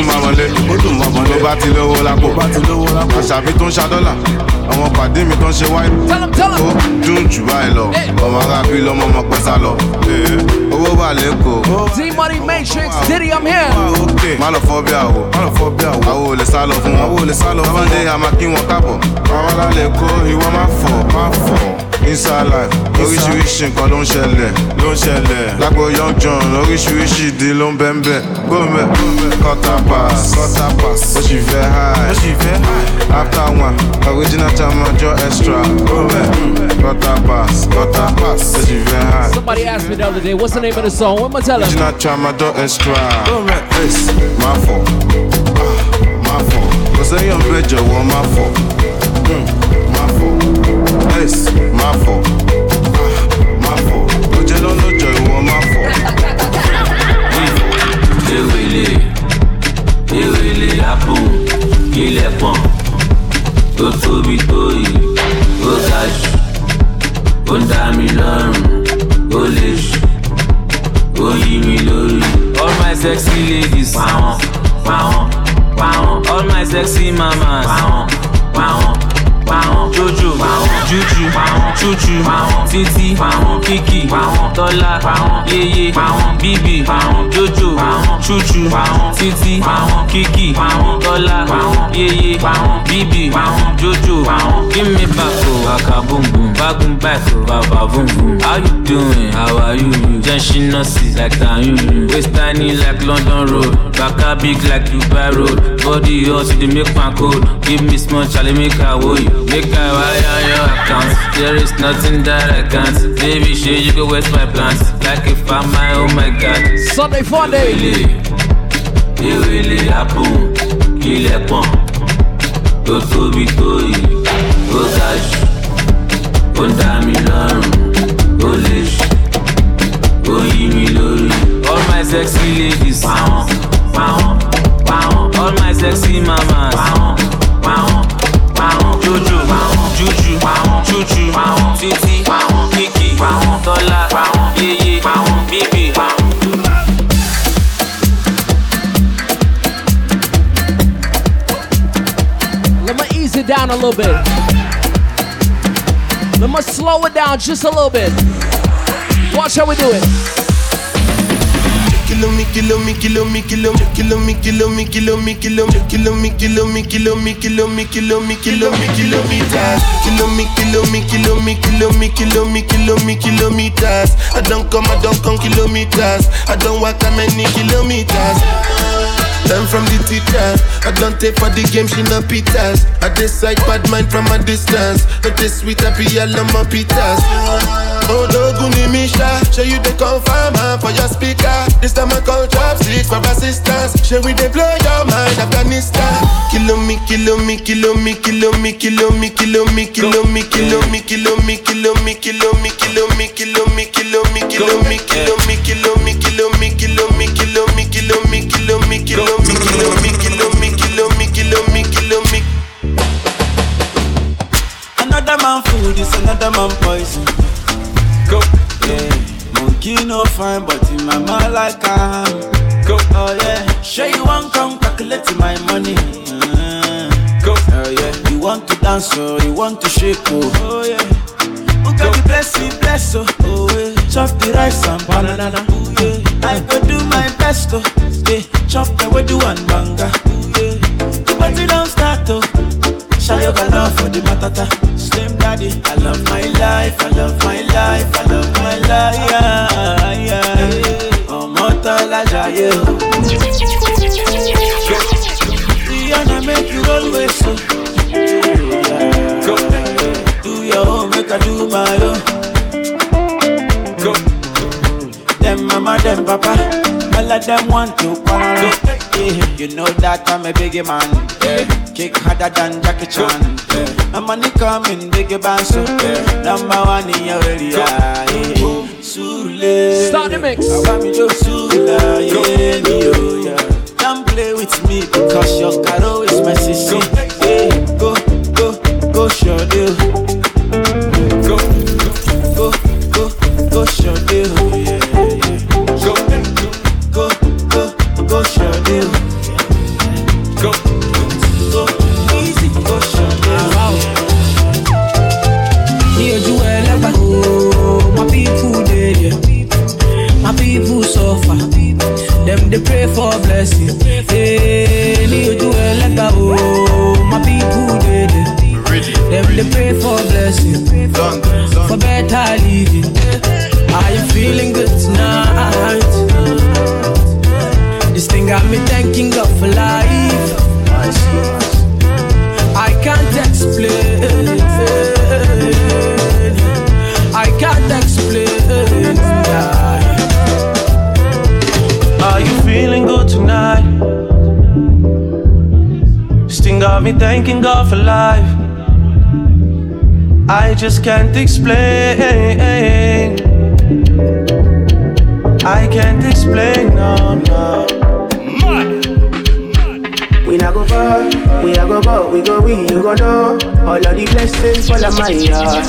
dùn 0.00 0.06
máa 0.06 0.20
wọlé, 0.20 0.46
ó 0.70 0.76
dùn 0.82 0.98
máa 0.98 1.06
wọlé. 1.14 1.28
Tó 1.28 1.44
bá 1.44 1.54
ti 1.60 1.68
lówó 1.68 2.02
lápò, 2.02 2.28
bá 2.36 2.44
ti 2.54 2.60
lówó 2.68 2.86
lápò. 2.94 3.20
Àṣàbí 3.20 3.52
tó 3.58 3.64
ń 3.66 3.70
ṣa 3.70 3.82
dọ́là, 3.90 4.12
àwọn 4.72 4.90
pàdé 4.96 5.24
mi 5.24 5.34
tó 5.40 5.48
ń 5.48 5.52
ṣe 5.52 5.66
wáyé. 5.66 5.90
Ó 6.10 6.72
dùn 7.06 7.28
jù 7.30 7.44
báyìí 7.46 7.74
lọ, 7.74 7.84
ọmọ 8.24 8.38
arábí 8.40 8.78
lọ́mọ 8.86 9.04
ọmọ 9.04 9.22
pẹ́ 9.30 9.40
sá 9.44 9.56
lọ. 9.62 9.72
Eh, 10.08 10.72
owó 10.72 10.90
wà 11.00 11.12
lẹ́kọ̀ọ́. 11.14 11.96
D 11.96 12.16
Money 12.16 12.40
Matrix, 12.40 12.90
Diddy, 13.08 13.30
I'm 13.32 13.46
here. 13.46 14.38
Má 14.40 14.50
lọ 14.50 14.58
fọ́ 14.68 14.82
bí 14.84 14.92
àwò, 14.92 15.20
má 15.34 15.40
lọ 15.46 15.50
fọ́ 15.58 15.70
bí 15.76 15.84
àwò. 15.84 16.00
Àwo 16.10 16.32
ò 16.32 16.36
lè 16.38 16.44
sá 16.44 16.66
lọ 16.66 16.74
fún 16.82 16.92
wọn. 16.96 17.02
Àwo 17.04 17.16
ò 17.20 17.24
lè 17.28 17.32
sá 17.34 17.54
lọ 17.54 17.62
fún 17.62 17.74
wọn. 17.74 17.84
Bábándé 17.88 18.08
a 18.08 18.16
máa 18.18 18.30
kí 18.38 18.46
wọn 18.46 18.64
káàbọ̀. 18.70 18.96
Àwọn 19.34 19.50
alálẹ̀ 19.52 19.88
kó 19.98 20.06
ìwọ 20.32 20.46
má 20.56 20.64
fọ̀, 20.80 20.96
má 21.14 21.22
fọ̀. 21.30 21.39
Inside 22.10 22.48
life, 22.50 22.74
oríṣiríṣi 22.98 23.66
nǹkan 23.70 23.86
ló 23.92 23.98
ń 24.02 24.04
ṣẹlẹ̀, 24.12 24.50
ló 24.82 24.90
ń 24.90 24.96
ṣẹlẹ̀. 24.98 25.46
Lágbo 25.62 25.84
Young 25.96 26.14
John, 26.18 26.42
oríṣiríṣi 26.60 27.22
ìdí 27.30 27.48
ló 27.54 27.70
ń 27.70 27.76
bẹ́ 27.78 27.90
ń 27.94 27.98
bẹ́. 28.02 28.20
Pass, 29.90 30.34
quarter 30.34 30.70
pass. 30.80 31.16
Ó 31.16 31.20
sì 31.22 31.36
fẹ́ 31.48 31.62
high, 31.70 32.10
ó 32.10 32.14
sì 32.20 32.30
fẹ́ 32.42 32.56
high. 32.66 33.14
After 33.20 33.46
one, 33.66 33.76
original 34.10 34.50
time 34.58 34.78
ọjọ́ 34.90 35.12
extra. 35.26 35.58
Gbọ́mẹ̀, 35.86 36.82
quarter 36.82 37.16
pass, 37.28 37.54
quarter 37.72 38.08
pass. 38.20 38.42
Ó 38.58 38.60
sì 38.66 38.76
fẹ́ 38.88 39.02
high. 39.12 39.30
Somebody 39.34 39.64
asked 39.66 39.88
me 39.88 39.94
the 39.94 40.06
other 40.08 40.20
day, 40.20 40.34
what's 40.34 40.54
the 40.54 40.60
name 40.60 40.74
of 40.76 40.82
the 40.84 40.90
song? 40.90 41.14
What 41.20 41.30
am 41.30 41.36
I 41.36 41.40
telling 41.46 41.66
Original 41.70 41.92
time 42.02 42.22
ọjọ́ 42.30 42.50
extra. 42.64 42.94
Gbọ́mẹ̀, 43.26 43.60
face, 43.70 44.02
máa 44.42 44.56
fọ̀, 44.66 44.78
máa 46.26 46.40
fọ̀. 46.50 46.64
Kò 46.96 47.02
sẹ́yìn 47.10 47.38
ọ̀bẹ 47.38 47.60
jọ̀wọ́ 47.70 48.02
máa 48.10 48.24
fọ̀, 48.34 48.48
hmm, 51.28 51.76
máa 51.78 51.92
fọ̀. 52.04 52.18
Ah, 53.00 53.20
máa 53.64 53.76
fọ̀. 53.86 54.02
Ó 54.36 54.38
jẹ́ 54.48 54.58
lọ́lọ́jọ́ 54.64 55.10
ìwọ 55.18 55.36
máa 55.48 55.62
fọ̀. 55.70 55.86
ewele 58.36 58.84
ewele 60.20 60.68
apu 60.92 61.16
ilẹ̀ 62.04 62.30
pọ̀n 62.40 62.58
tó 63.76 63.86
tóbi 64.02 64.36
tó 64.48 64.60
yìí 64.82 64.98
ó 65.70 65.72
ga 65.88 66.00
jù 66.16 66.30
ó 67.52 67.54
ń 67.58 67.62
dá 67.70 67.82
mi 67.96 68.06
lọ́rùn 68.18 68.56
ó 69.38 69.40
lè 69.56 69.68
jù 69.82 69.98
ó 71.24 71.28
yí 71.44 71.54
mi 71.66 71.76
lórí. 71.86 72.20
all 72.62 72.72
my 72.80 72.92
sexy 73.02 73.36
ladies 73.50 73.90
pàwọn 73.96 74.36
pàwọn 74.86 75.24
pàwọn 75.78 76.16
all 76.32 76.44
my 76.52 76.62
sexy 76.72 77.10
mamas 77.18 77.66
pàwọn 77.66 78.06
jojo 79.94 80.30
juju 80.90 81.24
chuchu 81.80 82.14
kìkì 83.62 84.08
pàwọn 84.10 84.52
tọ́lá 84.56 84.92
yeye 85.46 85.92
pàwọn 85.92 87.30
jojo 87.32 87.76
chuchu 88.26 88.62
kìkì 90.08 90.52
pàwọn 90.58 91.00
tọ́lá 91.04 91.46
yeye 91.94 92.38
pàwọn 92.38 93.76
jojo 93.78 94.24
give 94.72 94.88
me 94.88 95.06
back 95.16 95.46
o 95.48 95.66
waka 95.66 96.02
boom 96.08 96.22
boom 96.32 96.52
bagun 96.54 96.96
back 96.98 97.20
o 97.34 97.40
baba 97.46 97.86
boom 97.92 98.06
boom 98.06 98.38
how 98.40 98.56
you 98.56 98.84
doing? 98.84 99.32
How 99.32 99.58
are 99.58 99.76
you? 99.76 99.90
Jẹ́ 100.22 100.38
ṣínà 100.38 100.84
sí 100.84 101.14
like 101.18 101.36
tayun. 101.38 102.08
Waist 102.12 102.30
tiny 102.34 102.72
like 102.76 103.02
london 103.06 103.46
road 103.52 103.76
baka 103.98 104.36
big 104.42 104.62
like 104.64 104.84
dubai 104.90 105.30
road. 105.36 105.82
Body 105.84 106.24
hot 106.24 106.46
you 106.48 106.58
dey 106.60 106.74
make 106.74 106.94
my 106.96 107.12
cold. 107.14 107.42
Give 107.62 107.82
me 107.82 107.96
small 107.98 108.24
chale 108.26 108.52
make 108.52 108.78
i 108.80 108.94
wo 108.94 109.14
you 109.14 109.39
make 109.48 109.72
i 109.72 109.86
wire 109.96 110.40
your 110.50 110.66
account 110.76 111.10
there 111.36 111.56
is 111.56 111.72
nothing 111.78 112.22
that 112.22 112.50
i 112.50 112.62
can't 112.68 112.98
baby 113.20 113.54
shey 113.54 113.78
you 113.78 113.92
can 113.92 114.08
waste 114.08 114.30
my 114.32 114.46
plans. 114.46 114.80
like 115.04 115.24
if 115.26 115.50
i'm 115.50 115.70
my 115.72 115.92
oh 115.94 116.08
my 116.14 116.30
god. 116.42 116.78
Sunday 116.94 117.22
fun 117.22 117.50
day. 117.50 117.72
ewele 119.30 119.78
apu 120.00 120.24
ilẹ̀ 121.10 121.40
pọ̀n 121.48 121.66
tó 122.86 122.94
tóbi 123.10 123.44
tó 123.58 123.70
yìí 123.88 124.14
ó 124.78 124.82
ga 124.96 125.08
jù 125.26 125.40
ó 126.60 126.64
ń 126.66 126.70
dá 126.78 126.90
mi 127.06 127.14
lọ́rùn. 127.28 127.68
Ó 128.48 128.50
lè 128.64 128.78
jù 128.92 130.32
ó 130.32 130.36
yí 130.54 130.64
mi 130.74 130.86
lórí. 130.96 131.30
all 131.70 131.82
my 131.90 132.02
sexy 132.10 132.46
ladies. 132.58 133.02
Pàwọn 133.04 133.69
slow 156.90 157.06
it 157.06 157.14
down 157.14 157.38
just 157.38 157.62
a 157.62 157.68
little 157.70 157.88
bit. 157.88 158.10
Watch 159.34 159.54
how 159.54 159.66
we 159.66 159.76
do 159.76 159.86
it. 159.94 160.02
Kilo 162.08 162.28
me, 162.34 162.44
kilo 162.52 162.78
me, 162.82 162.92
kilo 162.94 163.24
me, 163.24 163.42
kilo 163.42 163.70
me, 163.72 163.86
kilo 163.94 164.18
me, 164.18 164.34
kilo 164.34 164.68
me, 164.68 164.84
kilo 164.84 165.16
me, 165.16 165.34
kilo 165.34 165.66
me, 165.70 165.84
kilo 165.86 166.16
me, 166.16 166.32
kilo 166.34 166.66
me, 166.66 166.82
kilo 166.82 167.14
me, 167.14 167.32
kilo 167.32 167.66
me, 167.70 167.84
kilo 167.84 168.18
me, 168.18 168.34
kilo 168.42 168.70
me, 168.74 168.86
kilometers. 168.98 169.80
Kilo 170.02 170.26
me, 170.34 170.44
kilo 170.56 170.82
me, 170.90 171.00
kilo 171.06 171.38
me, 171.40 171.54
kilo 171.54 171.92
me, 171.92 172.08
kilo 172.10 172.44
me, 172.44 172.62
kilo 172.62 172.96
me, 173.06 173.14
kilometers. 173.14 174.10
I 174.34 174.42
don't 174.42 174.68
come, 174.72 174.86
I 174.86 175.00
don't 175.00 175.22
come 175.22 175.38
kilometers. 175.38 176.26
I 176.50 176.56
don't 176.58 176.80
walk 176.82 176.98
that 176.98 177.14
many 177.14 177.46
kilometers. 177.54 178.79
Learn 179.50 179.66
from 179.66 179.82
the 179.90 179.98
teacher. 180.06 180.54
I 180.86 180.94
don't 180.94 181.18
take 181.18 181.34
for 181.34 181.50
the 181.50 181.66
game, 181.74 181.90
she 181.90 182.06
no 182.06 182.22
pitas. 182.22 182.86
I 183.02 183.10
decide 183.18 183.58
bad 183.66 183.82
mind 183.90 184.06
from 184.06 184.30
a 184.30 184.38
distance. 184.38 185.02
But 185.26 185.34
this 185.36 185.58
sweet 185.58 185.80
happy, 185.82 186.06
all 186.22 186.30
of 186.30 186.46
my 186.54 186.62
pitas. 186.70 187.18
Oh, 188.06 188.30
Doguni 188.30 188.86
Misha, 188.94 189.26
show 189.50 189.66
you 189.66 189.82
the 189.82 189.90
confirm 189.98 190.54
man 190.54 190.78
for 190.78 190.94
your 190.94 191.10
speaker. 191.10 191.50
This 191.82 191.92
time 191.92 192.14
I 192.14 192.22
call 192.22 192.46
chopsticks 192.46 193.10
for 193.10 193.18
assistance. 193.26 193.98
Show 194.06 194.22
we 194.22 194.38
blow 194.38 194.70
your 194.86 195.02
mind, 195.10 195.34
Afghanistan. 195.42 196.14
Kilo 196.54 196.78
me, 196.86 197.02
kilo 197.10 197.34
me, 197.42 197.58
kilo 197.58 197.94
me, 197.98 198.14
kilo 198.14 198.54
me, 198.62 198.70
kilo 198.70 199.10
me, 199.18 199.30
kilo 199.34 199.66
me, 199.74 199.90
kilo 199.90 200.22
me, 200.30 200.42
kilo 200.46 200.78
me, 200.94 201.02
kilo 201.02 201.34
me, 201.42 201.58
kilo 201.58 201.58
me, 201.58 201.58
kilo 201.58 201.94
me, 202.06 202.14
kilo 202.14 202.54
me, 202.54 202.70
kilo 202.78 203.02
me, 203.18 203.26
kilo 203.26 203.66
me, 203.74 203.82
kilo 203.90 204.22
me, 204.30 204.38
kilo 204.46 204.78
me, 204.86 204.98
kilo 205.10 205.34
me, 205.42 205.56
kilo 205.66 205.94
me, 206.06 206.14
kilo 206.14 206.46
me, 206.58 206.70
kilo 206.78 206.89
Another 216.00 216.08
man 216.08 216.08
food 216.08 216.08
is 216.08 216.14
another 216.14 216.50
man 216.52 216.70
poison. 216.80 217.24
Pikin 219.52 220.06
no 220.08 220.24
fine, 220.24 220.64
but 220.64 220.80
in 220.90 221.04
my 221.04 221.18
mind 221.18 221.52
like 221.52 221.76
I'm. 221.82 222.24
Go, 222.86 222.96
oh 223.14 223.36
yeah. 223.42 223.82
Sure 223.82 224.06
you 224.06 224.24
want 224.24 224.52
come 224.54 224.78
calculate 224.78 225.24
my 225.38 225.58
money. 225.66 225.94
Uh, 225.96 227.10
go, 227.44 227.54
oh 227.54 227.90
yeah. 227.90 228.30
You 228.30 228.38
want 228.40 228.66
to 228.68 228.76
dance, 228.76 229.10
oh, 229.16 229.38
you 229.44 229.52
want 229.52 229.80
to 229.82 229.88
shake, 229.90 230.16
oh, 230.28 230.40
oh 230.64 230.84
yeah. 230.84 231.02
Who 231.84 231.96
got 231.96 232.16
the 232.16 232.22
blessing, 232.24 232.70
bless, 232.80 233.14
oh, 233.14 233.26
oh 233.40 233.68
yeah. 233.76 233.94
Chop 234.10 234.30
the 234.40 234.52
rice 234.54 234.86
and 234.86 235.06
banana, 235.06 235.64
oh 235.68 235.94
yeah. 236.00 236.48
I 236.48 236.60
go 236.60 236.80
do 236.86 236.96
my 237.08 237.28
best, 237.38 237.70
oh, 237.72 237.82
yeah. 238.28 238.40
Chop 238.68 238.86
the 238.98 239.10
way 239.10 239.22
do 239.24 239.38
and 239.40 239.66
banga, 239.68 240.10
oh 240.26 240.52
yeah. 240.56 240.76
The 241.24 241.36
party 241.38 241.66
don't 241.66 241.86
start, 241.86 242.20
oh. 242.30 242.40
Shine 243.30 243.42
your 243.42 243.52
love 243.70 243.94
for 243.96 244.08
the 244.08 244.18
matata. 244.26 244.66
Slim 244.98 245.36
daddy, 245.38 245.70
I 245.84 245.94
love 246.02 246.20
my 246.24 246.42
life, 246.58 246.96
I 247.00 247.08
love 247.10 247.38
my 247.44 247.60
life, 247.62 248.10
I 248.18 248.22
love 248.26 248.50
my 248.58 248.76
life. 248.90 249.18
Yeah, 249.30 250.26
yeah. 250.28 251.30
Ọmọ 251.38 251.66
tọ́lá 251.84 252.20
jayé 252.32 252.68
o. 252.74 252.90
Rihanna 255.88 256.38
make 256.46 256.72
you 256.74 256.82
always 256.94 257.32
so. 257.40 257.52
Do 260.44 260.52
your 260.72 260.86
own, 260.94 261.12
I 261.14 261.38
do 261.44 261.54
my 261.74 261.96
own. 262.08 262.18
Them 265.42 265.58
mama, 265.68 265.98
them 266.02 266.24
papa, 266.24 266.52
all 267.16 267.30
of 267.32 267.46
them 267.46 267.68
want 267.68 267.96
to 267.98 268.08
quarrel. 268.26 268.89
Yeah, 269.60 269.66
you 269.66 269.76
know 269.76 269.84
that 270.00 270.26
I'm 270.30 270.46
a 270.46 270.52
biggie 270.52 270.86
man. 270.86 271.04
Yeah. 271.44 271.92
Kick 271.92 272.16
harder 272.16 272.48
than 272.48 272.82
Jackie 272.82 273.04
Chan. 273.04 273.28
Yeah. 273.68 274.16
I'm 274.16 274.24
money 274.24 274.48
coming, 274.52 275.10
biggie 275.10 275.42
band 275.42 275.66
so 275.66 275.84
yeah. 275.84 276.42
number 276.42 276.80
one 276.80 277.04
in 277.10 277.24
your 277.24 277.44
area. 277.44 277.76
Yeah. 277.76 278.24
Sule. 279.04 280.08
Start 280.08 280.30
the 280.30 280.38
mix. 280.38 280.64
Awami 280.64 281.14
jo 281.14 281.28
Sula, 281.28 282.20
yeah, 282.22 282.80
me, 282.88 283.12
oh, 283.12 283.44
yeah. 283.44 283.96
Don't 283.98 284.26
play 284.26 284.54
with 284.54 284.72
me 284.88 285.02
because 285.02 285.60
your 285.60 285.84
caro 285.84 286.22
is 286.22 286.40
my 286.40 286.54
sissy. 286.54 286.96
Yeah, 287.44 287.98
go, 287.98 288.14
go, 288.54 289.12
go, 289.12 289.28
show 289.28 289.58
deal. 289.66 290.29
Thanking 347.50 347.62
God 347.62 347.88
for 347.88 347.96
life. 347.96 348.50
I 350.48 350.74
just 350.74 351.02
can't 351.02 351.36
explain. 351.36 351.78
I 355.64 355.88
can't 355.88 356.24
explain, 356.24 356.94
no, 356.94 357.34
no. 357.48 357.86
We 360.46 360.56
not 360.56 360.74
go 360.74 360.84
far, 360.84 361.24
we 361.64 361.72
a 361.72 361.86
go 361.86 362.00
go, 362.02 362.30
we 362.30 362.42
go 362.42 362.60
we, 362.60 362.74
you 362.74 363.02
go 363.02 363.14
know. 363.14 363.58
All 363.86 363.96
of 363.96 364.16
the 364.16 364.26
blessings 364.32 364.88
fall 364.88 365.04
on 365.04 365.14
my 365.14 365.30
yard. 365.30 365.86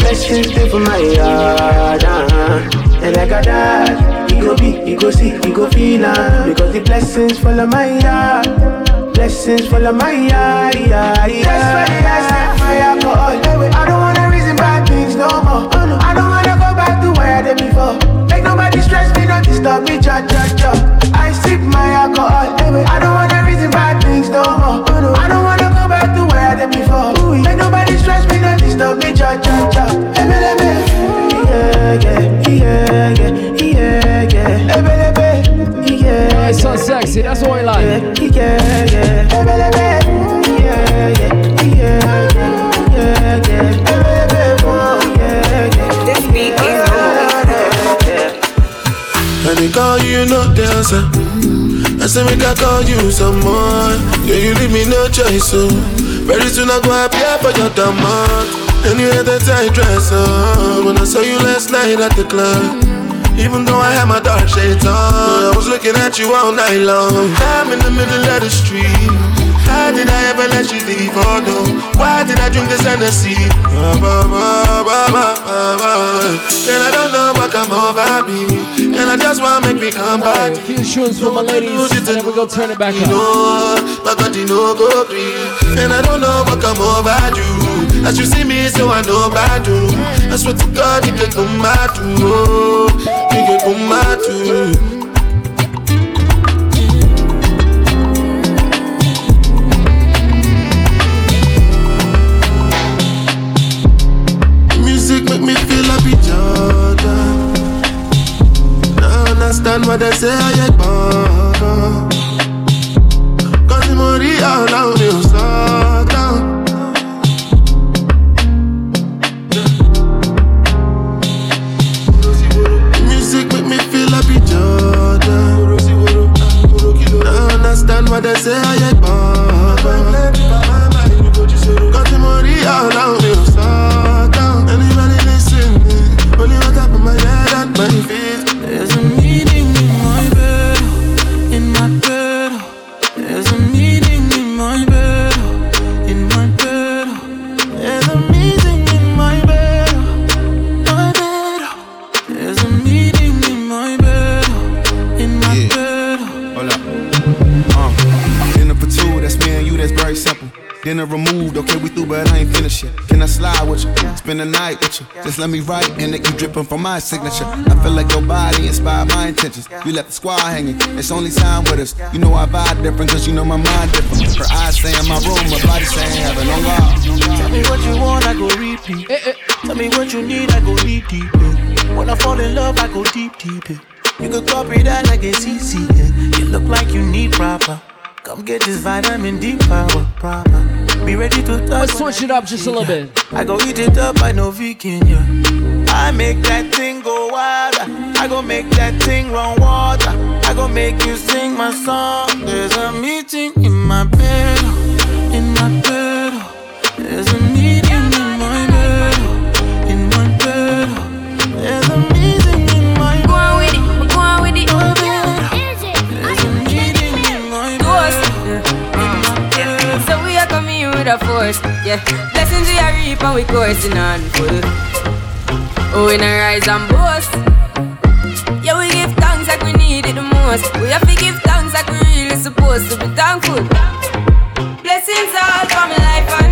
Blessings 0.00 0.48
stay 0.48 0.68
for 0.68 0.80
my 0.80 0.98
yard. 0.98 2.04
Uh-huh. 2.04 3.02
And 3.02 3.16
like 3.16 3.30
a 3.30 3.42
dad, 3.42 4.30
we 4.30 4.40
go 4.40 4.56
be, 4.56 4.78
we 4.84 4.94
go 4.94 5.10
see, 5.10 5.38
we 5.38 5.52
go 5.52 5.68
feel 5.70 6.04
uh, 6.04 6.46
Because 6.46 6.72
the 6.72 6.80
blessings 6.80 7.38
fall 7.38 7.58
on 7.58 7.70
my 7.70 7.98
yard. 7.98 8.79
Blessings 9.20 9.70
on 9.70 9.98
my 9.98 10.12
yeah, 10.12 10.70
yeah. 10.72 11.12
That's 11.12 11.68
why 11.76 11.84
I 11.84 12.24
set 12.24 12.56
my 12.58 12.76
alcohol. 12.78 13.36
I 13.36 13.84
don't 13.84 14.00
wanna 14.00 14.30
reason 14.32 14.56
bad 14.56 14.88
things 14.88 15.14
no 15.14 15.28
more. 15.44 15.68
Oh, 15.76 15.84
no. 15.84 15.98
I 16.00 16.14
don't 16.14 16.30
wanna 16.30 16.56
go 16.56 16.72
back 16.72 17.02
to 17.02 17.12
where 17.12 17.36
I 17.36 17.42
did 17.42 17.58
before. 17.58 18.00
Make 18.32 18.44
nobody 18.44 18.80
stress 18.80 19.14
me, 19.18 19.26
not 19.26 19.44
disturb 19.44 19.82
me, 19.84 20.00
cha 20.00 20.24
cha 20.26 20.48
cha. 20.56 20.72
I 21.12 21.32
sip 21.32 21.60
my 21.60 21.92
alcohol. 21.92 22.32
I 22.32 22.96
don't 22.98 23.12
wanna 23.12 23.44
reason 23.44 23.70
bad 23.70 24.02
things 24.02 24.30
no 24.30 24.40
more. 24.40 24.88
Oh, 24.88 25.00
no. 25.04 25.12
I 25.12 25.28
don't 25.28 25.44
wanna 25.44 25.68
go 25.68 25.84
back 25.86 26.16
to 26.16 26.24
where 26.24 26.40
I 26.40 26.54
did 26.56 26.70
before. 26.72 27.12
Make 27.44 27.58
nobody 27.58 27.98
stress 27.98 28.24
me, 28.32 28.40
not 28.40 28.58
disturb 28.58 29.04
me, 29.04 29.12
cha 29.12 29.36
cha 29.36 29.68
cha. 29.68 29.84
Yeah, 30.16 32.00
yeah, 32.00 32.48
yeah, 32.48 33.12
yeah, 33.20 33.20
yeah, 33.20 33.64
yeah. 33.68 33.99
Sexy, 36.90 37.22
that's 37.22 37.42
what 37.42 37.60
I 37.60 37.62
like. 37.62 38.18
oh. 44.64 45.00
This 46.06 46.20
beat 46.32 46.56
you, 50.02 50.26
dancer. 50.54 51.04
I 52.02 52.06
say 52.06 52.24
call 52.56 52.82
you 52.82 53.10
some 53.10 53.40
more. 53.40 53.94
Yeah, 54.24 54.36
you 54.36 54.54
leave 54.54 54.72
me 54.72 54.84
no 54.88 55.08
choice, 55.08 55.44
so 55.44 55.68
very 56.26 56.48
soon 56.48 56.70
I 56.70 56.80
go 56.80 56.90
appear 57.04 57.38
for 57.38 57.52
your 57.58 57.70
demand. 57.70 58.48
And 58.86 58.98
you 58.98 59.10
had 59.12 59.26
that 59.26 59.42
tight 59.42 59.74
dress 59.74 60.10
on 60.10 60.86
when 60.86 60.96
I 60.98 61.04
saw 61.04 61.20
you 61.20 61.38
last 61.38 61.70
night 61.70 62.00
at 62.00 62.16
the 62.16 62.24
club. 62.24 62.89
Even 63.40 63.64
though 63.64 63.80
I 63.80 63.92
had 63.92 64.04
my 64.04 64.20
dark 64.20 64.48
shades 64.48 64.84
on, 64.84 64.92
I 64.92 65.52
was 65.56 65.66
looking 65.66 65.96
at 65.96 66.18
you 66.18 66.34
all 66.34 66.52
night 66.52 66.84
long. 66.84 67.32
I'm 67.56 67.72
in 67.72 67.80
the 67.80 67.90
middle 67.90 68.24
of 68.36 68.40
the 68.44 68.50
street. 68.50 69.40
How 69.64 69.90
did 69.92 70.08
I 70.10 70.20
ever 70.34 70.46
let 70.50 70.68
you 70.68 70.80
leave? 70.84 71.14
Oh 71.14 71.40
no, 71.40 71.56
why 71.96 72.24
did 72.24 72.38
I 72.38 72.50
drink 72.50 72.68
this 72.68 72.82
Hennessy? 72.82 73.38
And 76.68 76.80
I 76.84 76.90
don't 76.92 77.12
know 77.16 77.32
what 77.38 77.50
come 77.50 77.72
over 77.72 78.28
me. 78.28 78.44
And 78.98 79.08
I 79.08 79.16
just 79.16 79.40
wanna 79.40 79.66
make 79.66 79.80
me 79.80 79.90
come 79.90 80.20
back. 80.20 80.52
A 80.52 80.60
few 80.60 80.84
tunes 80.84 81.18
for 81.20 81.32
my 81.32 81.40
ladies, 81.40 81.92
and 81.96 82.04
then 82.04 82.26
we 82.26 82.34
go 82.34 82.46
turn 82.46 82.70
it 82.70 82.78
back 82.78 82.94
up. 82.94 83.08
know, 83.08 83.78
my 84.04 84.14
body 84.20 84.44
no 84.44 84.74
go. 84.74 85.06
And 85.80 85.92
I 85.92 86.02
don't 86.02 86.20
know 86.20 86.44
what 86.44 86.60
come 86.60 86.76
over 86.76 87.16
you. 87.38 88.04
As 88.04 88.18
you 88.18 88.26
see 88.26 88.44
me, 88.44 88.68
so 88.68 88.88
I 88.90 89.02
know 89.02 89.30
about 89.30 89.66
you. 89.66 89.88
I 90.28 90.36
swear 90.36 90.54
to 90.54 90.66
God, 90.74 91.06
you 91.06 91.12
can 91.12 91.30
come 91.30 91.62
back 91.62 91.94
to. 93.30 93.36
You 93.36 93.44
can 93.46 93.60
come. 93.60 95.00
Music 104.84 105.24
make 105.24 105.40
me 105.40 105.54
feel 105.54 105.84
happy, 105.84 106.14
Jordan. 106.26 107.52
Now 108.96 109.24
I 109.24 109.30
understand 109.30 109.86
what 109.86 110.00
they 110.00 110.10
say, 110.12 110.30
I 110.32 110.54
get 110.54 110.78
born. 110.78 111.29
Let 165.40 165.48
me 165.48 165.60
write, 165.60 165.88
and 165.98 166.14
it 166.14 166.22
keep 166.22 166.36
dripping 166.36 166.64
from 166.64 166.82
my 166.82 166.98
signature. 166.98 167.44
I 167.44 167.82
feel 167.82 167.92
like 167.92 168.12
your 168.12 168.20
body 168.20 168.66
inspired 168.66 169.08
my 169.08 169.28
intentions. 169.28 169.68
You 169.86 169.92
left 169.92 170.08
the 170.08 170.12
squad 170.12 170.40
hanging, 170.40 170.76
it's 170.98 171.10
only 171.10 171.30
time 171.30 171.64
with 171.64 171.80
us. 171.80 171.94
You 172.12 172.18
know 172.18 172.34
I 172.34 172.44
vibe 172.44 172.82
different, 172.82 173.10
cause 173.10 173.26
you 173.26 173.32
know 173.32 173.44
my 173.44 173.56
mind 173.56 173.90
different. 173.92 174.36
Her 174.36 174.44
eyes 174.52 174.78
saying 174.78 175.08
my 175.08 175.16
room, 175.24 175.40
my 175.50 175.60
body 175.64 175.86
saying 175.86 176.16
heaven 176.20 176.46
oh, 176.46 176.52
on 176.52 176.62
God. 176.62 177.38
Tell 177.38 177.48
me 177.48 177.62
what 177.62 177.80
you 177.86 177.96
want, 177.96 178.26
I 178.26 178.34
go 178.34 178.48
repeat. 178.60 179.08
Tell 179.64 179.74
me 179.74 179.88
what 179.88 180.12
you 180.12 180.20
need, 180.22 180.50
I 180.50 180.60
go 180.60 180.76
deep, 180.76 181.08
deep. 181.08 181.34
When 181.96 182.10
I 182.10 182.16
fall 182.16 182.38
in 182.38 182.54
love, 182.54 182.78
I 182.78 182.88
go 182.88 183.02
deep, 183.04 183.38
deep. 183.38 183.68
You 184.20 184.28
could 184.28 184.46
copy 184.46 184.82
that 184.82 185.06
like 185.06 185.22
it's 185.22 185.46
easy. 185.46 185.80
You 186.38 186.50
look 186.50 186.64
like 186.64 186.92
you 186.92 187.02
need 187.02 187.32
proper. 187.32 187.80
Come 188.24 188.44
get 188.44 188.62
this 188.62 188.76
vitamin 188.76 189.40
D 189.40 189.56
power 189.56 190.06
proper. 190.16 190.89
Be 191.04 191.16
ready 191.16 191.42
to 191.42 191.58
touch. 191.66 191.68
Let's 191.68 191.98
switch 191.98 192.22
it 192.22 192.30
up 192.30 192.44
just 192.44 192.66
a 192.66 192.70
little 192.70 192.84
bit. 192.84 193.10
I 193.32 193.44
go 193.44 193.58
eat 193.60 193.78
it 193.78 193.98
up, 193.98 194.22
I 194.22 194.32
know 194.32 194.50
vegan, 194.50 195.06
yeah. 195.06 195.24
I 195.88 196.12
make 196.12 196.40
that 196.42 196.72
thing 196.74 197.00
go 197.02 197.28
wild. 197.28 197.74
I 198.16 198.28
go 198.28 198.42
make 198.42 198.68
that 198.70 199.02
thing 199.02 199.32
run 199.32 199.60
water. 199.60 200.10
I 200.48 200.52
go 200.54 200.68
make 200.68 201.04
you 201.04 201.16
sing 201.16 201.56
my 201.56 201.72
song. 201.72 202.44
There's 202.44 202.76
a 202.76 202.92
meeting 202.92 203.52
in 203.64 203.72
my 203.72 204.04
bed, 204.04 204.29
coming 221.16 221.26
force, 221.26 221.60
yeah. 221.84 222.02
Blessings 222.32 222.68
we 222.68 222.78
are 222.78 222.92
reap 222.94 223.22
and 223.22 223.34
we 223.34 223.44
coursing 223.44 223.96
on 223.96 224.20
full. 224.30 224.60
Oh, 225.92 226.06
we 226.06 226.16
not 226.16 226.38
rise 226.38 226.68
and 226.68 226.88
boast. 226.88 227.32
Yeah, 228.62 228.78
we 228.78 228.88
give 228.90 229.12
thanks 229.16 229.48
like 229.48 229.62
we 229.62 229.72
need 229.72 230.06
it 230.06 230.14
the 230.14 230.22
most. 230.22 230.72
We 230.80 230.88
have 230.88 231.06
to 231.08 231.16
give 231.16 231.36
thanks 231.42 231.74
like 231.74 231.88
we 231.90 231.98
really 231.98 232.36
supposed 232.36 232.90
to 232.90 232.96
be 232.96 233.08
thankful. 233.14 233.62
Blessings 234.82 235.34
all 235.34 235.66
for 235.66 235.86
my 235.88 235.98
life 235.98 236.49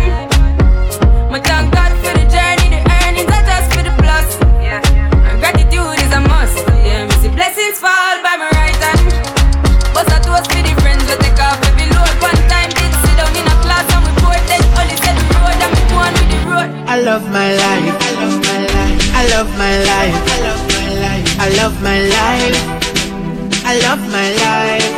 love 17.09 17.27
my 17.31 17.51
life. 17.55 17.97
I 18.07 18.13
love 18.21 18.37
my 18.45 18.61
life. 18.77 19.01
I 19.19 19.23
love 19.33 19.49
my 19.57 19.75
life. 19.93 20.17
I 21.41 21.49
love 21.57 21.75
my 21.81 21.99
life. 22.17 22.59
I 23.65 23.73
love 23.85 24.01
my 24.13 24.27
life. 24.45 24.89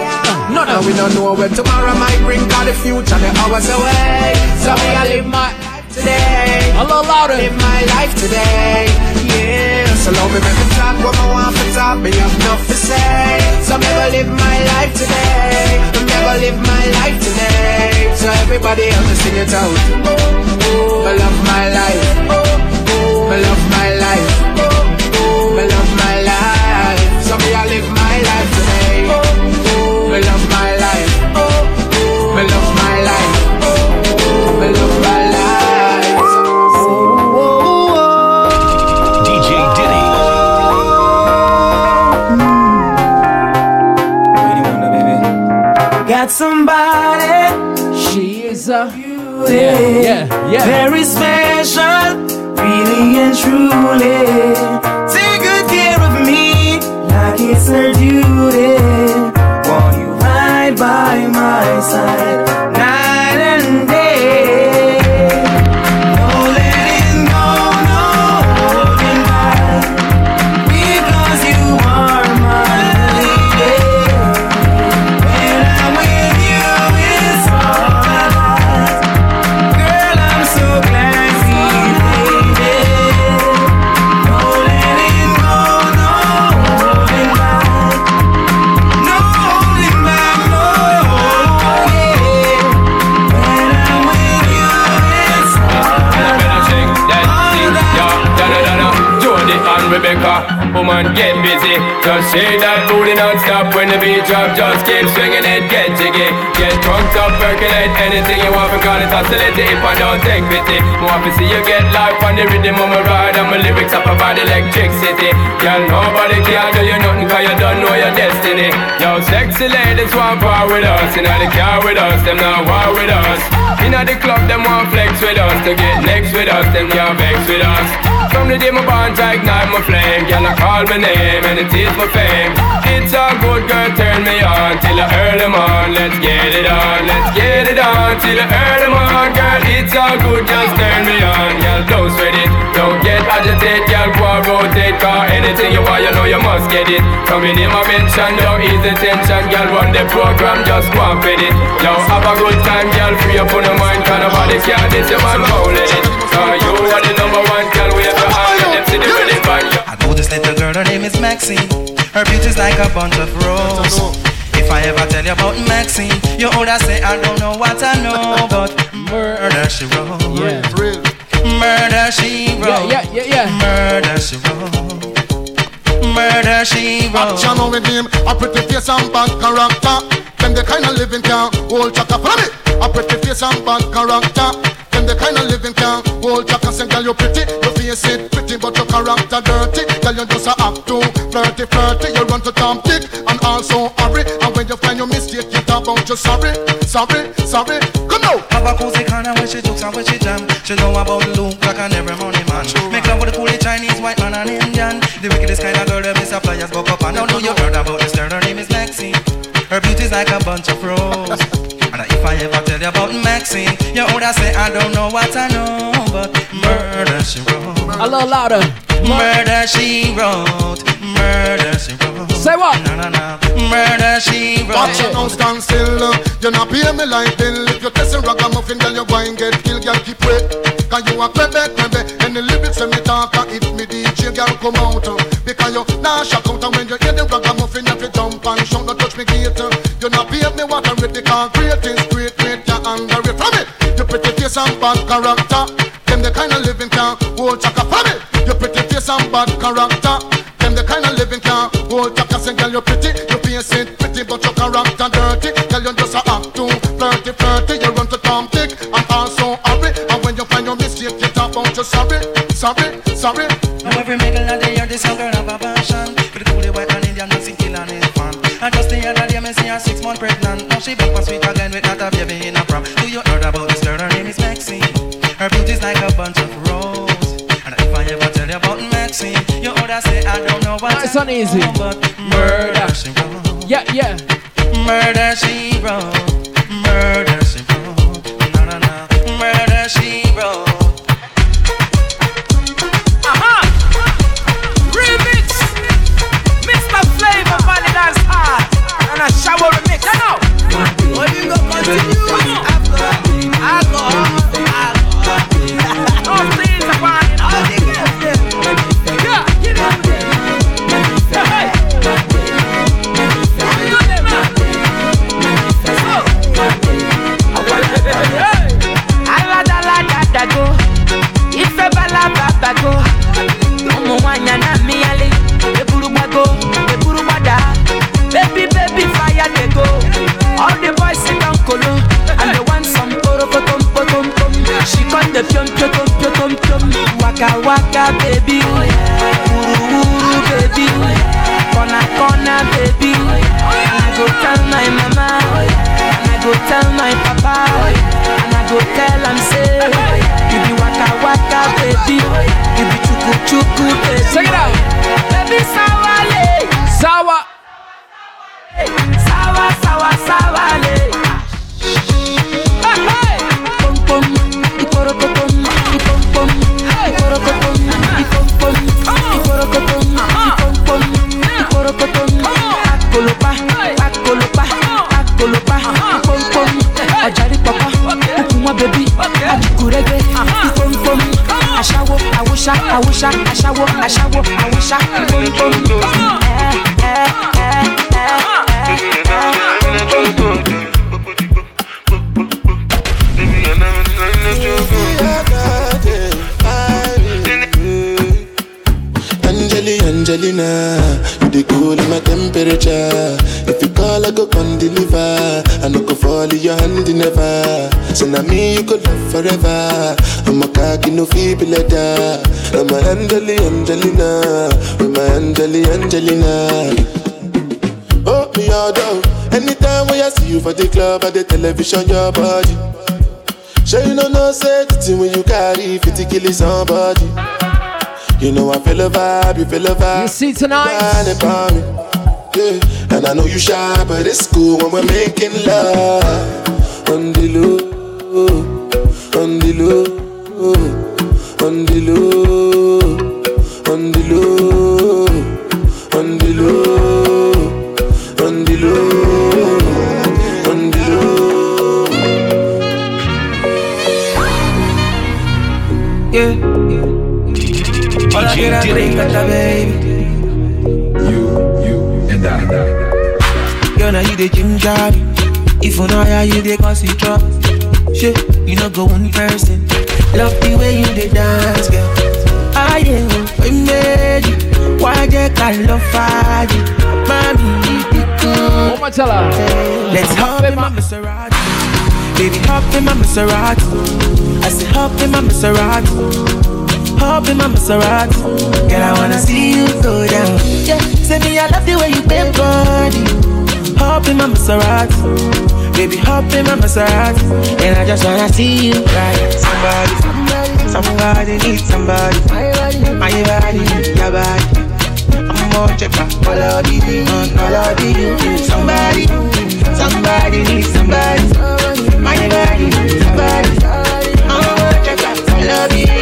None 0.51 0.69
of 0.75 0.85
we 0.85 0.91
don't 0.91 1.15
know 1.15 1.33
where 1.33 1.47
tomorrow 1.47 1.95
might 1.95 2.19
bring, 2.25 2.43
cause 2.49 2.65
the 2.65 2.73
future 2.73 3.19
the 3.23 3.31
hours 3.39 3.69
away. 3.69 4.35
So 4.59 4.75
me 4.75 4.89
I 5.01 5.05
live 5.07 5.25
my 5.25 5.60
today. 6.01 6.73
A 6.77 6.83
little 6.83 7.05
louder. 7.05 7.37
Live 7.37 7.55
my 7.57 7.81
life 7.95 8.13
today. 8.17 8.89
Yeah. 9.29 9.85
So 10.01 10.09
make 10.11 10.41
me 10.41 10.65
talk 10.77 10.97
what 11.05 11.15
I 11.15 11.25
want 11.33 11.55
to 11.55 11.65
talk. 11.77 11.97
Me 12.01 12.09
have 12.11 12.35
enough 12.41 12.63
to 12.67 12.73
say. 12.73 13.37
So 13.61 13.77
me 13.77 13.89
go 13.97 14.05
live 14.17 14.31
my 14.45 14.57
life 14.73 14.93
today. 14.97 15.77
Me 15.93 16.01
never 16.09 16.35
live 16.43 16.59
my 16.73 16.83
life 16.99 17.17
today. 17.21 18.13
So 18.17 18.27
everybody 18.43 18.89
else 18.89 19.07
just 19.09 19.21
sing 19.23 19.37
it 19.37 19.53
out. 19.53 19.77
Me 21.05 21.11
love 21.21 21.39
my 21.53 21.65
life. 21.79 22.05
Me 23.29 23.37
love 23.45 23.63
my 23.69 23.89
life. 24.05 24.30
Yeah. 50.61 50.89
Very 50.89 51.03
special. 51.03 52.17
Really 52.55 53.17
and 53.17 53.35
truly. 53.35 54.21
Take 55.11 55.41
good 55.41 55.67
care 55.69 55.99
of 55.99 56.25
me 56.25 56.79
like 57.07 57.39
it's 57.39 57.67
her 57.67 57.91
duty. 57.93 58.77
Want 59.67 59.97
you 59.97 60.11
right 60.21 60.75
by 60.77 61.27
my 61.27 61.79
side. 61.81 62.60
It's 109.31 109.39
oscillating 109.39 109.71
if 109.71 109.83
I 109.83 109.95
don't 109.95 110.21
take 110.23 110.43
pity. 110.51 110.77
Want 110.99 111.23
to 111.23 111.31
see 111.37 111.47
you 111.47 111.63
get 111.63 111.83
life 111.93 112.19
on 112.23 112.35
the 112.35 112.43
rhythm 112.51 112.75
of 112.75 112.89
my 112.89 113.01
ride 113.01 113.35
and 113.37 113.47
my 113.47 113.57
lyrics 113.57 113.93
up 113.93 114.05
about 114.05 114.37
electricity. 114.37 114.90
Yo, 119.11 119.19
sexy 119.19 119.67
ladies 119.67 120.15
want 120.15 120.39
part 120.39 120.71
with 120.71 120.87
us. 120.87 121.17
Inna 121.17 121.35
the 121.35 121.51
car 121.51 121.83
with 121.83 121.97
us, 121.97 122.23
them 122.23 122.37
not 122.37 122.63
war 122.63 122.95
with 122.95 123.11
us. 123.11 123.41
Inna 123.83 124.07
the 124.07 124.15
club, 124.15 124.47
them 124.47 124.63
want 124.63 124.87
flex 124.87 125.19
with 125.19 125.35
us. 125.35 125.51
To 125.67 125.75
get 125.75 125.99
next 126.07 126.31
with 126.31 126.47
us, 126.47 126.63
them 126.71 126.87
can't 126.87 127.19
vex 127.19 127.35
with 127.43 127.59
us. 127.59 128.11
From 128.31 128.47
the 128.47 128.55
day 128.57 128.71
my 128.71 128.79
bond 128.87 129.19
to 129.19 129.25
ignite 129.35 129.67
my 129.75 129.83
flame 129.83 130.23
Girl, 130.23 130.47
I 130.47 130.55
call 130.55 130.87
my 130.87 130.97
name 131.03 131.43
and 131.43 131.59
it 131.59 131.67
is 131.67 131.91
my 131.99 132.07
fame 132.15 132.55
It's 132.87 133.11
a 133.11 133.35
good 133.43 133.67
girl, 133.67 133.91
turn 133.99 134.23
me 134.23 134.39
on 134.39 134.79
Till 134.79 134.97
I 134.97 135.35
them 135.35 135.51
on, 135.51 135.91
let's 135.91 136.15
get 136.23 136.55
it 136.55 136.63
on 136.63 137.11
Let's 137.11 137.35
get 137.35 137.67
it 137.67 137.77
on, 137.77 138.15
till 138.23 138.39
I 138.39 138.47
them 138.79 138.95
on 138.95 139.35
Girl, 139.35 139.61
it's 139.75 139.93
all 139.93 140.15
good, 140.15 140.47
just 140.47 140.73
turn 140.79 141.01
me 141.03 141.19
on 141.19 141.51
Girl, 141.59 141.81
don't 141.91 142.11
sweat 142.15 142.33
it, 142.33 142.49
don't 142.71 143.03
get 143.03 143.19
agitated 143.27 143.83
Girl, 143.91 144.09
go 144.15 144.31
rotate, 144.47 144.95
cause 145.03 145.27
anything 145.35 145.75
you 145.75 145.83
want, 145.83 145.99
you 145.99 146.11
know 146.15 146.23
you 146.23 146.39
must 146.39 146.71
get 146.71 146.87
it 146.87 147.03
Coming 147.27 147.59
in 147.59 147.67
my 147.67 147.83
mention, 147.83 148.31
don't 148.39 148.63
the 148.81 148.95
tension 149.01 149.43
Girl, 149.49 149.67
run 149.73 149.89
the 149.91 150.05
program, 150.13 150.61
just 150.63 150.87
go 150.93 151.01
and 151.01 151.19
fit 151.25 151.41
it 151.41 151.53
Yo, 151.81 151.91
have 152.07 152.23
a 152.23 152.33
good 152.37 152.57
time, 152.61 152.87
girl, 152.93 153.13
free 153.25 153.41
up 153.41 153.49
on 153.51 153.65
your 153.65 153.77
mind 153.81 154.05
Cause 154.05 154.21
nobody 154.21 154.57
care, 154.61 154.85
this 154.93 155.09
your 155.09 155.19
man, 155.25 155.41
won't 155.49 155.75
it 155.75 155.89
Cause 156.29 156.61
you 156.61 156.71
are 156.93 157.01
the 157.01 157.11
number 157.17 157.41
one, 157.41 157.67
girl, 157.73 157.91
we 157.97 158.05
ever 158.05 158.27
had 158.29 158.69
Them 158.71 158.83
see 158.87 158.99
the 159.01 159.09
rhythm 159.09 159.41
bang, 159.43 159.65
you 159.73 159.81
I 159.89 159.93
know 159.99 160.13
this 160.13 160.29
little 160.29 160.53
girl, 160.55 160.73
her 160.77 160.85
name 160.85 161.01
is 161.03 161.17
Maxine. 161.19 161.65
Her 162.13 162.23
beauty's 162.25 162.57
like 162.57 162.77
a 162.77 162.87
bunch 162.93 163.17
of 163.17 163.31
roses. 163.43 163.95
If 164.59 164.69
I 164.69 164.81
ever 164.83 165.05
tell 165.09 165.23
you 165.23 165.31
about 165.31 165.55
Maxine, 165.67 166.11
you 166.37 166.49
older 166.55 166.77
say 166.83 167.01
I 167.01 167.15
don't 167.21 167.39
know 167.39 167.55
what 167.57 167.81
I 167.81 167.95
know, 168.03 168.47
but 168.49 168.71
murder 168.93 169.69
she 169.69 169.85
wrote. 169.85 170.21
Yeah. 170.37 170.61
Murder 171.57 172.11
she 172.11 172.59
wrote. 172.59 172.91
Yeah, 172.91 173.03
yeah, 173.11 173.23
yeah, 173.23 173.47
yeah. 173.47 173.59
Murder 173.63 174.19
she 174.19 174.35
wrote. 174.43 175.20
Murder 176.13 176.65
she 176.65 177.07
wrote. 177.13 177.33
Action 177.33 177.71
with 177.71 177.85
him, 177.85 178.05
a 178.27 178.35
pretty 178.35 178.61
face 178.67 178.89
and 178.89 179.11
bad 179.11 179.29
character. 179.39 180.20
Them 180.51 180.65
the 180.65 180.67
kind 180.67 180.83
of 180.83 180.99
living 180.99 181.21
can 181.23 181.47
hold 181.71 181.95
chaka. 181.95 182.19
Follow 182.19 182.35
me. 182.35 182.51
A 182.83 182.87
pretty 182.91 183.15
face 183.23 183.39
and 183.39 183.63
bad 183.63 183.87
character. 183.87 184.51
Them 184.91 185.07
the 185.07 185.15
the 185.15 185.15
kind 185.15 185.39
of 185.39 185.47
living 185.47 185.71
can 185.71 186.03
hold 186.19 186.43
your 186.43 186.59
and 186.59 186.91
girl 186.91 187.03
you 187.07 187.15
pretty. 187.15 187.47
Your 187.47 187.71
face 187.71 188.03
it 188.03 188.27
pretty, 188.35 188.59
but 188.59 188.75
your 188.75 188.83
character 188.83 189.39
dirty. 189.39 189.87
Girl 190.03 190.11
you 190.11 190.25
just 190.27 190.51
a 190.51 190.53
act 190.59 190.83
too 190.83 190.99
flirty, 191.31 191.63
flirty. 191.71 192.11
You 192.11 192.27
run 192.27 192.43
to 192.43 192.51
Tom 192.51 192.83
Dick 192.83 193.07
and 193.15 193.39
also 193.47 193.95
hurry. 193.95 194.27
And 194.43 194.51
when 194.51 194.67
you 194.67 194.75
find 194.75 194.99
your 194.99 195.07
mistake, 195.07 195.47
you 195.55 195.63
talk 195.63 195.87
about 195.87 196.03
your 196.03 196.19
sorry, 196.19 196.51
sorry, 196.83 197.31
sorry. 197.47 197.79
Come 198.11 198.19
now. 198.19 198.43
Have 198.51 198.67
a 198.67 198.75
cozy 198.75 199.07
corner 199.07 199.31
where 199.39 199.47
she 199.47 199.63
jokes 199.63 199.87
and 199.87 199.95
where 199.95 200.03
she 200.03 200.19
jam. 200.19 200.43
She 200.67 200.75
know 200.75 200.91
about 200.99 201.31
Luke 201.31 201.63
like 201.63 201.79
an 201.79 201.95
every 201.95 202.11
money 202.19 202.43
man. 202.51 202.67
Make 202.91 203.07
love 203.07 203.23
with 203.23 203.31
the 203.31 203.39
coolie 203.39 203.55
Chinese, 203.55 204.03
white 204.03 204.19
man 204.19 204.35
and 204.35 204.51
Indian. 204.51 204.99
The 205.23 205.31
wickedest 205.31 205.63
kind 205.63 205.79
of 205.79 205.87
girl 205.87 206.03
that 206.03 206.19
miss 206.19 206.35
a 206.35 206.43
flyers 206.43 206.67
go 206.75 206.83
up 206.83 206.99
and 207.07 207.15
down. 207.15 207.31
Know 207.31 207.39
you 207.39 207.55
heard 207.55 207.71
about 207.71 208.03
this 208.03 208.11
girl? 208.11 208.27
Her 208.27 208.43
name 208.43 208.59
is 208.59 208.67
Maxine. 208.67 209.15
Her 209.71 209.79
beauty's 209.79 210.11
like 210.11 210.27
a 210.29 210.39
bunch 210.43 210.67
of 210.67 210.83
roses. 210.83 211.39
And 211.95 212.03
if 212.11 212.25
I 212.25 212.35
ever 212.43 212.59
tell 212.67 212.79
you 212.81 212.89
about 212.89 213.15
Maxine, 213.23 213.71
you 213.95 214.03
would 214.11 214.23
say 214.35 214.51
I 214.53 214.67
don't 214.69 214.91
know 214.93 215.07
what 215.07 215.31
I 215.31 215.47
know, 215.47 215.91
but 216.11 216.27
murder 216.51 217.23
she 217.23 217.39
wrote. 217.47 217.79
A 217.95 218.03
little 218.03 218.27
louder. 218.27 218.59
Murder 219.07 219.63
she 219.71 220.11
wrote. 220.11 220.83
Murder 220.99 221.71
she 221.79 221.95
wrote. 222.03 222.31
Say 222.35 222.55
what? 222.59 222.83
No, 222.83 222.99
no, 222.99 223.07
no. 223.15 223.39
Murder 223.71 224.19
she 224.19 224.59
wrote. 224.67 224.75
Watch 224.75 224.99
it 224.99 225.13
now, 225.15 225.29
stand 225.29 225.63
still. 225.63 226.03
uh. 226.03 226.19
You 226.43 226.51
not 226.51 226.67
pay 226.67 226.83
me 226.91 227.05
like 227.07 227.37
bill. 227.37 227.63
If 227.71 227.81
you 227.81 227.91
test 227.91 228.13
a 228.13 228.19
ragamuffin, 228.19 228.77
girl, 228.77 228.91
you 228.91 229.05
go 229.05 229.23
and 229.23 229.37
get 229.37 229.55
killed, 229.63 229.85
girl, 229.87 229.95
keep 230.03 230.19
wait. 230.27 230.51
Cause 230.91 231.07
you 231.07 231.15
a 231.21 231.29
crebe, 231.31 231.71
crebe. 231.79 232.03
And 232.27 232.35
the 232.35 232.41
lyrics 232.41 232.79
when 232.81 232.89
me 232.91 232.99
talk, 233.07 233.31
uh, 233.37 233.45
if 233.47 233.63
me 233.71 233.87
DJ, 233.87 234.35
girl, 234.35 234.51
come 234.59 234.75
out. 234.83 235.07
Because 235.45 235.71
you 235.73 235.83
nah 236.03 236.23
shock 236.23 236.45
out, 236.47 236.59
and 236.63 236.75
when 236.75 236.87
you 236.89 236.97
hear 236.99 237.13
the 237.15 237.23
ragamuffin, 237.23 237.85
you 237.85 237.91
have 237.95 237.99
to 238.03 238.09
jump 238.11 238.45
and 238.45 238.67
shout, 238.67 238.87
uh. 239.27 239.69
You 240.01 240.09
not 240.09 240.29
pay 240.29 240.41
me 240.55 240.63
what 240.63 240.87
I 240.87 240.93
read, 240.97 241.13
the 241.13 241.21
concrete 241.21 241.85
is 241.85 242.01
great, 242.09 242.33
great, 242.37 242.65
you 242.65 242.77
anger 242.81 243.21
it 243.21 243.37
from 243.37 243.53
it. 243.53 243.67
You 243.97 244.05
pretty 244.05 244.31
face 244.33 244.57
and 244.57 244.73
bad 244.81 244.97
character. 245.07 245.63
Them 246.05 246.21
the 246.21 246.31
kind 246.31 246.51
of 246.51 246.65
living 246.65 246.89
can 246.89 247.17
hold 247.37 247.61
chaka 247.61 247.85
from 247.85 248.05
it. 248.09 248.17
You 248.47 248.53
pretty 248.55 248.81
face 248.89 249.09
and 249.09 249.31
bad 249.31 249.49
character. 249.61 250.17
Them 250.57 250.73
the 250.73 250.83
kind 250.83 251.05
of 251.05 251.13
living 251.17 251.39
can 251.39 251.69
hold 251.89 252.17
chaka. 252.17 252.39
Say, 252.39 252.55
girl, 252.55 252.71
you 252.71 252.81
pretty, 252.81 253.13
you 253.13 253.37
face 253.45 253.71
it 253.73 253.99
pretty, 253.99 254.23
but 254.23 254.41
your 254.41 254.53
character 254.53 255.07
dirty. 255.13 255.49
Girl, 255.69 255.81
you 255.85 255.93
just 255.93 256.15
a 256.17 256.21
act 256.25 256.55
too 256.55 256.69
flirty, 256.97 257.31
flirty. 257.37 257.73
You 257.77 257.91
run 257.93 258.07
to 258.09 258.17
Tom 258.25 258.49
Dick 258.51 258.73
and 258.81 259.05
also 259.13 259.61
hurry. 259.69 259.93
And 260.09 260.17
when 260.25 260.35
you 260.35 260.45
find 260.45 260.65
your 260.65 260.75
mistake, 260.75 261.21
you 261.21 261.29
talk 261.29 261.53
about 261.53 261.75
your 261.75 261.85
sorry, 261.85 262.25
sorry, 262.57 262.97
sorry. 263.13 263.45
Now 263.85 264.01
every 264.01 264.17
middle 264.17 264.49
of 264.49 264.57
the 264.57 264.69
year, 264.73 264.87
this 264.89 265.05
girl 265.05 265.29
have 265.29 265.47
a 265.47 265.57
passion 265.59 266.10
six 270.01 270.05
months 270.05 270.19
pregnant 270.19 270.69
Now 270.69 270.79
she 270.79 270.95
back 270.95 271.15
for 271.15 271.21
sweet 271.21 271.45
again 271.45 271.71
with 271.71 271.83
not 271.83 272.01
a 272.01 272.09
baby 272.11 272.47
in 272.47 272.55
a 272.55 272.65
prom. 272.65 272.83
Do 272.83 273.09
you 273.09 273.21
heard 273.25 273.43
about 273.43 273.69
this 273.69 273.83
girl? 273.83 273.99
Her 273.99 274.09
name 274.09 274.27
is 274.27 274.37
Maxine. 274.39 274.81
Her 275.37 275.49
beauty's 275.49 275.81
like 275.81 275.97
a 275.97 276.13
bunch 276.15 276.37
of 276.39 276.49
roses. 276.67 277.41
And 277.65 277.75
if 277.77 277.93
I 277.93 278.03
ever 278.05 278.31
tell 278.33 278.49
you 278.49 278.57
about 278.57 278.79
Maxine 278.91 279.37
You 279.61 279.71
oughta 279.71 280.01
say 280.01 280.25
I 280.25 280.37
don't 280.45 280.63
know 280.63 280.77
what 280.79 280.93
Nice 280.93 281.15
and 281.15 281.29
easy. 281.29 281.61
But 281.77 281.97
murder 282.19 282.93
she 282.93 283.09
wrote. 283.11 283.69
Yeah, 283.69 283.83
yeah. 283.93 284.17
Murder 284.85 285.35
she 285.35 285.79
wrote. 285.79 286.13
Murder 286.85 287.39
she 287.45 287.61
wrote. 287.69 288.23
No, 288.55 288.65
no, 288.65 288.77
no 288.79 289.37
Murder 289.37 289.89
she 289.89 290.23
wrote 290.35 290.70
So 408.13 408.27
now 408.27 408.41
me 408.43 408.75
you 408.75 408.83
could 408.83 409.03
love 409.05 409.31
forever. 409.31 410.15
I'm 410.45 410.61
a 410.61 410.67
cocky 410.67 411.11
no 411.11 411.25
feeble 411.25 411.67
letter. 411.67 412.43
I'm 412.73 412.89
a 412.89 412.97
Angeli, 413.09 413.57
Angelina, 413.57 414.69
with 414.99 415.15
my 415.15 415.23
Angeli, 415.35 415.85
Angelina. 415.85 416.93
Oh, 418.25 418.51
me 418.55 418.69
all 418.69 418.91
down. 418.91 419.21
Anytime 419.53 420.07
when 420.07 420.21
I 420.21 420.29
see 420.29 420.51
you 420.53 420.59
for 420.59 420.73
the 420.73 420.87
club 420.87 421.23
or 421.23 421.31
the 421.31 421.43
television, 421.43 422.07
your 422.07 422.31
body. 422.31 422.75
Sure 423.85 424.03
you 424.05 424.13
know 424.13 424.27
no 424.29 424.51
say 424.51 424.85
the 424.85 425.17
when 425.19 425.33
you 425.33 425.43
carry 425.43 425.97
50 425.97 426.25
kill 426.25 426.51
somebody. 426.53 427.25
You 428.39 428.51
know 428.51 428.71
I 428.71 428.79
feel 428.79 429.01
a 429.01 429.09
vibe, 429.09 429.57
you 429.57 429.65
feel 429.65 429.85
a 429.87 429.95
vibe. 429.95 430.21
You 430.23 430.27
see 430.27 430.53
tonight? 430.53 430.97
Whine 430.97 431.35
about 431.35 431.73
me. 431.73 431.81
Yeah. 432.55 433.15
And 433.17 433.25
I 433.25 433.33
know 433.33 433.45
you 433.45 433.59
shy, 433.59 434.03
but 434.07 434.25
it's 434.27 434.47
cool 434.47 434.77
when 434.77 434.91
we're 434.91 435.05
making 435.05 435.51
love. 435.65 436.69
On 437.09 437.33
the 437.33 437.49
low, 437.49 437.90
on 438.33 439.59
the 439.59 439.73
low, 439.73 440.05
on 441.67 441.85
the 441.85 441.99
low, 442.07 442.99
on 443.93 444.11
the 444.13 444.23
low, 444.31 445.27
on 446.21 446.37
the 446.37 446.53
low, 446.53 447.51
on 448.47 448.63
the 448.63 448.77
low, 448.77 449.79
on 450.71 450.79
the 450.91 451.03
low. 451.11 452.07
Yeah. 456.31 456.55
All 458.33 458.45
I 458.45 458.55
get, 458.55 458.73
I 458.73 458.75
drink 458.87 459.15
at 459.17 459.27
the 459.27 459.43
baby. 459.51 459.91
You, 461.29 461.41
you, 461.85 461.97
and 462.29 462.45
I. 462.47 462.55
Girl, 463.97 464.11
now 464.13 464.21
you 464.21 464.35
the 464.37 464.47
ginger 464.47 465.11
me. 465.11 465.19
If 465.83 465.97
you 465.97 466.07
know 466.07 466.23
how 466.23 466.41
you 466.43 466.61
dey 466.61 466.77
cause 466.77 467.03
it 468.23 468.67
you 468.67 468.75
know 468.75 468.89
go 468.89 469.05
one 469.05 469.29
person. 469.31 469.87
Love 470.35 470.53
the 470.61 470.75
way 470.79 470.99
you 470.99 471.05
dey 471.15 471.29
dance, 471.29 471.89
girl. 471.89 472.07
Ah 472.75 472.97
yeah, 472.97 473.25
we 473.59 473.71
made 473.71 474.45
you. 474.45 474.57
Why 475.03 475.27
they 475.27 475.49
call 475.49 475.75
love 475.87 476.03
fire? 476.11 476.67
Mommy, 477.27 477.63
you 477.89 478.03
be 478.11 478.21
cool. 478.39 478.97
What 479.01 479.13
tell? 479.13 479.27
Let's 480.13 480.33
hop 480.35 480.63
in 480.63 480.75
my 480.75 480.89
Maserati. 480.89 481.57
Baby, 482.37 482.57
hop 482.67 482.83
in 482.95 483.03
my 483.05 483.13
Maserati. 483.13 483.85
I 484.63 484.69
say 484.69 484.85
hop 484.93 485.19
in 485.21 485.31
my 485.31 485.41
Maserati, 485.41 487.19
hop 487.19 487.47
in 487.47 487.57
my 487.57 487.65
Maserati. 487.67 488.35
Girl, 488.89 489.01
I 489.01 489.13
wanna 489.19 489.39
see 489.39 489.71
you 489.75 489.87
go 490.01 490.27
down. 490.27 490.59
Yeah, 490.85 490.99
say 491.27 491.39
me 491.39 491.57
I 491.59 491.67
love 491.67 491.85
the 491.85 491.95
way 491.97 492.09
you 492.09 492.21
bend 492.27 492.55
body. 492.55 493.23
Hop 493.99 494.27
in 494.27 494.37
my 494.37 494.45
Maserati, 494.47 495.17
baby 495.93 496.17
hop 496.17 496.45
in 496.53 496.65
my 496.65 496.75
Maserati, 496.75 497.43
and 497.81 497.97
I 497.97 498.05
just 498.05 498.23
wanna 498.23 498.49
see 498.49 498.87
you 498.87 499.03
right. 499.03 499.51
Somebody, 499.53 500.15
somebody 500.89 501.57
needs 501.57 501.83
somebody. 501.83 502.39
My 502.49 502.71
body, 502.71 502.99
my 503.19 503.31
body, 503.43 503.83
your 504.19 504.31
body. 504.31 504.81
I'm 505.51 505.75
on 505.77 505.97
check 505.97 506.13
all 507.59 507.75
of 507.75 507.99
you. 507.99 508.57
Somebody, 508.57 509.27
somebody 509.95 510.63
needs 510.63 510.89
somebody. 510.93 511.47
My 512.19 512.37
body, 512.53 512.91
somebody. 513.21 513.71
I'm 514.47 514.63
on 514.79 515.03
check 515.05 515.23
out 515.23 515.39
all 515.49 516.20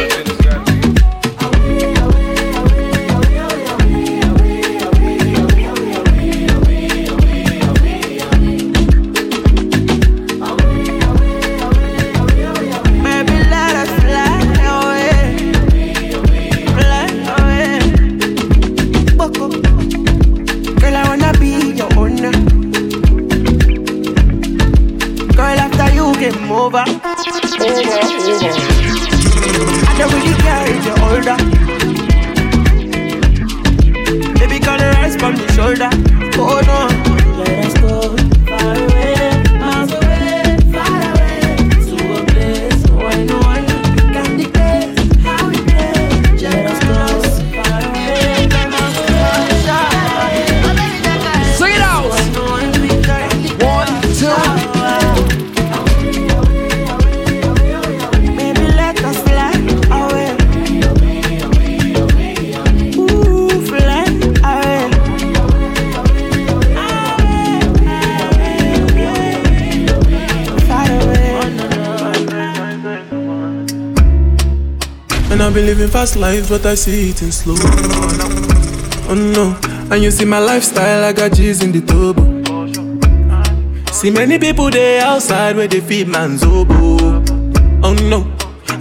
fast 75.90 76.16
lives, 76.16 76.48
but 76.48 76.64
I 76.64 76.74
see 76.74 77.10
it 77.10 77.22
in 77.22 77.32
slow. 77.32 77.56
Oh 79.08 79.14
no, 79.14 79.58
and 79.92 80.02
you 80.02 80.10
see 80.10 80.24
my 80.24 80.38
lifestyle, 80.38 81.04
I 81.04 81.12
got 81.12 81.32
G's 81.32 81.62
in 81.62 81.72
the 81.72 81.80
turbo. 81.80 82.30
See 83.92 84.10
many 84.10 84.38
people 84.38 84.70
there 84.70 85.02
outside 85.02 85.56
where 85.56 85.68
they 85.68 85.80
feed 85.80 86.08
man's 86.08 86.44
oboe. 86.44 87.24
Oh 87.82 87.94
no, 88.08 88.30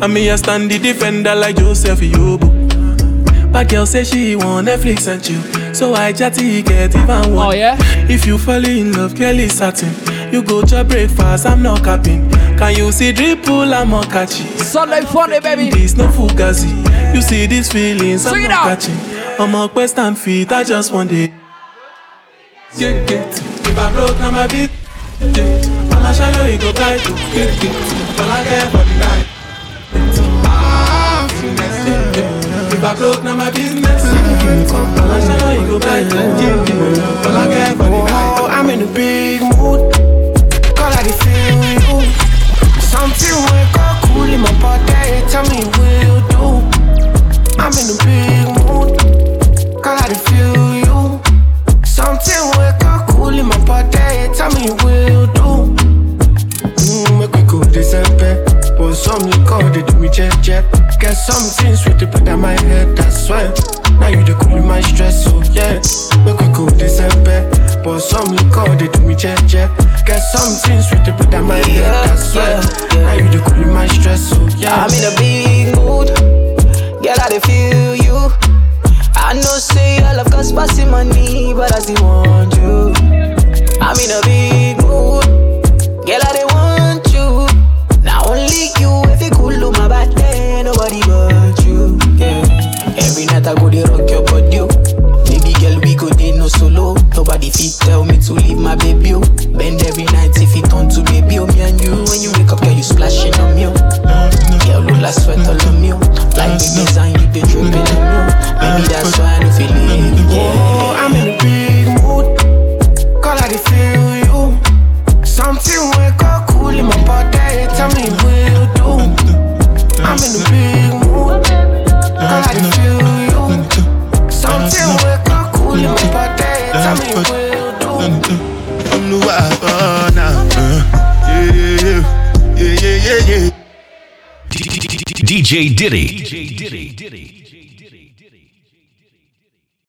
and 0.01 0.13
me 0.13 0.29
I 0.29 0.35
stand 0.35 0.69
the 0.69 0.77
defender 0.77 1.33
like 1.35 1.57
Joseph 1.57 1.99
Yobo. 1.99 2.59
But 3.51 3.69
girl 3.69 3.87
say 3.87 4.03
she 4.03 4.35
want 4.35 4.67
Netflix 4.67 5.07
and 5.07 5.23
chill, 5.23 5.73
so 5.73 5.95
I 5.95 6.13
chatty 6.13 6.61
get 6.61 6.95
even 6.95 7.33
one. 7.33 7.47
Oh 7.47 7.51
yeah. 7.51 7.75
If 8.07 8.27
you 8.27 8.37
fall 8.37 8.63
in 8.63 8.91
love, 8.93 9.19
is 9.19 9.53
satin. 9.57 9.91
You 10.31 10.43
go 10.43 10.61
to 10.61 10.83
breakfast, 10.83 11.47
I'm 11.47 11.63
not 11.63 11.83
capping. 11.83 12.29
Can 12.57 12.75
you 12.75 12.91
see 12.91 13.11
dripple, 13.11 13.73
I'm 13.73 13.89
not 13.89 14.09
catchy. 14.11 14.43
Sunday 14.59 15.01
funny, 15.01 15.39
baby. 15.39 15.71
This 15.71 15.95
no 15.97 16.07
fugazi. 16.09 16.88
You 17.13 17.21
see 17.21 17.47
these 17.47 17.71
feelings, 17.71 18.25
I'm 18.25 18.33
Sing 18.33 18.49
not 18.49 18.79
catching. 18.79 18.97
I'm 19.39 19.55
a 19.55 19.67
quest 19.67 19.97
and 19.99 20.17
feet, 20.17 20.51
I 20.51 20.63
just 20.63 20.91
want 20.93 21.11
it. 21.11 21.31
Yeah, 22.77 23.03
get. 23.05 23.27
If 23.27 23.77
I 23.77 23.91
broke, 23.93 24.17
now 24.19 24.31
my 24.31 24.47
beat. 24.47 24.69
Yeah. 25.19 25.95
All 25.95 26.05
I 26.05 26.13
shall 26.13 26.47
you 26.49 26.57
go 26.59 26.71
buy 26.71 26.97
to 26.97 27.11
get. 27.33 27.59
All 28.19 28.29
I 28.29 28.43
care 28.45 28.69
for 28.69 28.83
the 28.85 28.95
night. 29.01 29.27
Ah, 30.45 31.27
finesse, 31.29 31.87
yeah, 31.87 32.17
yeah. 32.17 32.73
If 32.73 32.83
I 32.83 32.95
broke, 32.95 33.23
now 33.23 33.35
my 33.35 33.49
business. 33.51 34.03
All 34.71 35.11
I 35.11 35.19
shall 35.19 35.53
you 35.59 35.67
go 35.67 35.79
buy 35.79 36.03
to 36.03 36.09
get 36.39 36.69
it. 36.69 37.25
All 37.25 37.35
I 37.35 37.47
care 37.47 37.75
for 37.75 37.89
the 37.89 38.03
night. 38.05 38.39
Oh, 38.39 38.47
I'm 38.49 38.69
in 38.69 38.81
a 38.83 38.87
big 38.93 39.41
mood. 39.41 39.91
Call 40.77 40.93
I 40.93 41.03
feel 41.03 41.57
you. 41.73 42.05
Something 42.79 43.35
wake 43.49 43.77
up 43.79 44.03
cool 44.13 44.23
in 44.23 44.41
my 44.41 44.51
body. 44.61 45.25
Tell 45.31 45.43
me 45.49 45.65
will 45.77 46.01
you 46.01 46.13
do. 46.13 46.18
I'm 74.71 74.91
in 74.93 75.03
a 75.03 75.17
big 75.17 75.75
mood. 75.75 76.38
Girl, 77.01 77.15
I 77.19 77.29
dey 77.29 77.39
feel 77.39 77.95
you. 77.95 78.17
I 79.15 79.33
know 79.33 79.57
say 79.59 79.97
your 79.99 80.13
love 80.15 80.31
cost 80.31 80.55
passing 80.55 80.89
money, 80.91 81.53
but 81.53 81.73
I 81.75 81.79
still 81.79 82.03
want 82.03 82.53
you. 82.55 82.93
I'm 83.81 83.97
in 83.99 84.11
a 84.11 84.21
big 84.23 84.77
mood. 84.83 85.25
Girl, 86.05 86.21
I 86.21 86.31
dey 86.35 86.45
want 86.51 87.05
you. 87.13 87.47
Now 88.03 88.23
only 88.27 88.71
you 88.79 88.91
if 89.13 89.21
you 89.21 89.31
cool 89.31 89.53
on 89.65 89.73
my 89.73 89.87
body, 89.87 90.63
nobody 90.63 90.99
but 91.07 91.63
you. 91.65 91.97
Yeah. 92.17 92.43
Every 92.99 93.25
night 93.25 93.47
I 93.47 93.55
go 93.55 93.69
dey 93.69 93.83
rock 93.83 94.09
your 94.09 94.23
body. 94.25 94.59
oh. 94.59 94.67
Baby 95.25 95.53
girl, 95.61 95.79
we 95.81 95.95
go 95.95 96.09
dey 96.09 96.31
no 96.37 96.47
solo. 96.47 96.95
Nobody 97.15 97.49
fit 97.49 97.77
tell 97.79 98.03
me 98.03 98.19
to 98.27 98.33
leave 98.33 98.57
my 98.57 98.75
baby. 98.75 99.13
oh. 99.13 99.21
Bend 99.55 99.81
every 99.87 100.03
night 100.11 100.35
if 100.35 100.55
it 100.55 100.69
turn 100.69 100.89
to 100.89 101.01
baby. 101.03 101.39
Oh, 101.39 101.47
me 101.47 101.61
and 101.61 101.79
you 101.81 101.95
when 102.11 102.21
you 102.21 102.31
wake 102.37 102.51
up, 102.51 102.61
girl, 102.61 102.73
you 102.73 102.83
splashing 102.83 103.33
on 103.39 103.55
me. 103.55 103.65
oh. 103.67 103.73
Mm, 103.73 104.65
Girl, 104.67 104.81
look 104.81 105.01
like 105.01 105.13
sweat 105.13 105.39
all 105.47 105.61
on 105.67 105.78
me. 105.78 105.78
Design 106.59 107.13
you 107.13 107.27
be 107.27 107.39
dripping 107.39 107.71
oh. 107.71 108.57
Maybe 108.59 108.87
that's 108.87 109.17
why 109.17 109.35
I 109.35 109.39
don't 109.39 109.53
feel 109.53 109.71
it. 109.71 110.33
Yeah. 110.35 110.68
Yeah. 135.51 135.61
DJ 135.61 136.95
Diddy. 136.95 137.48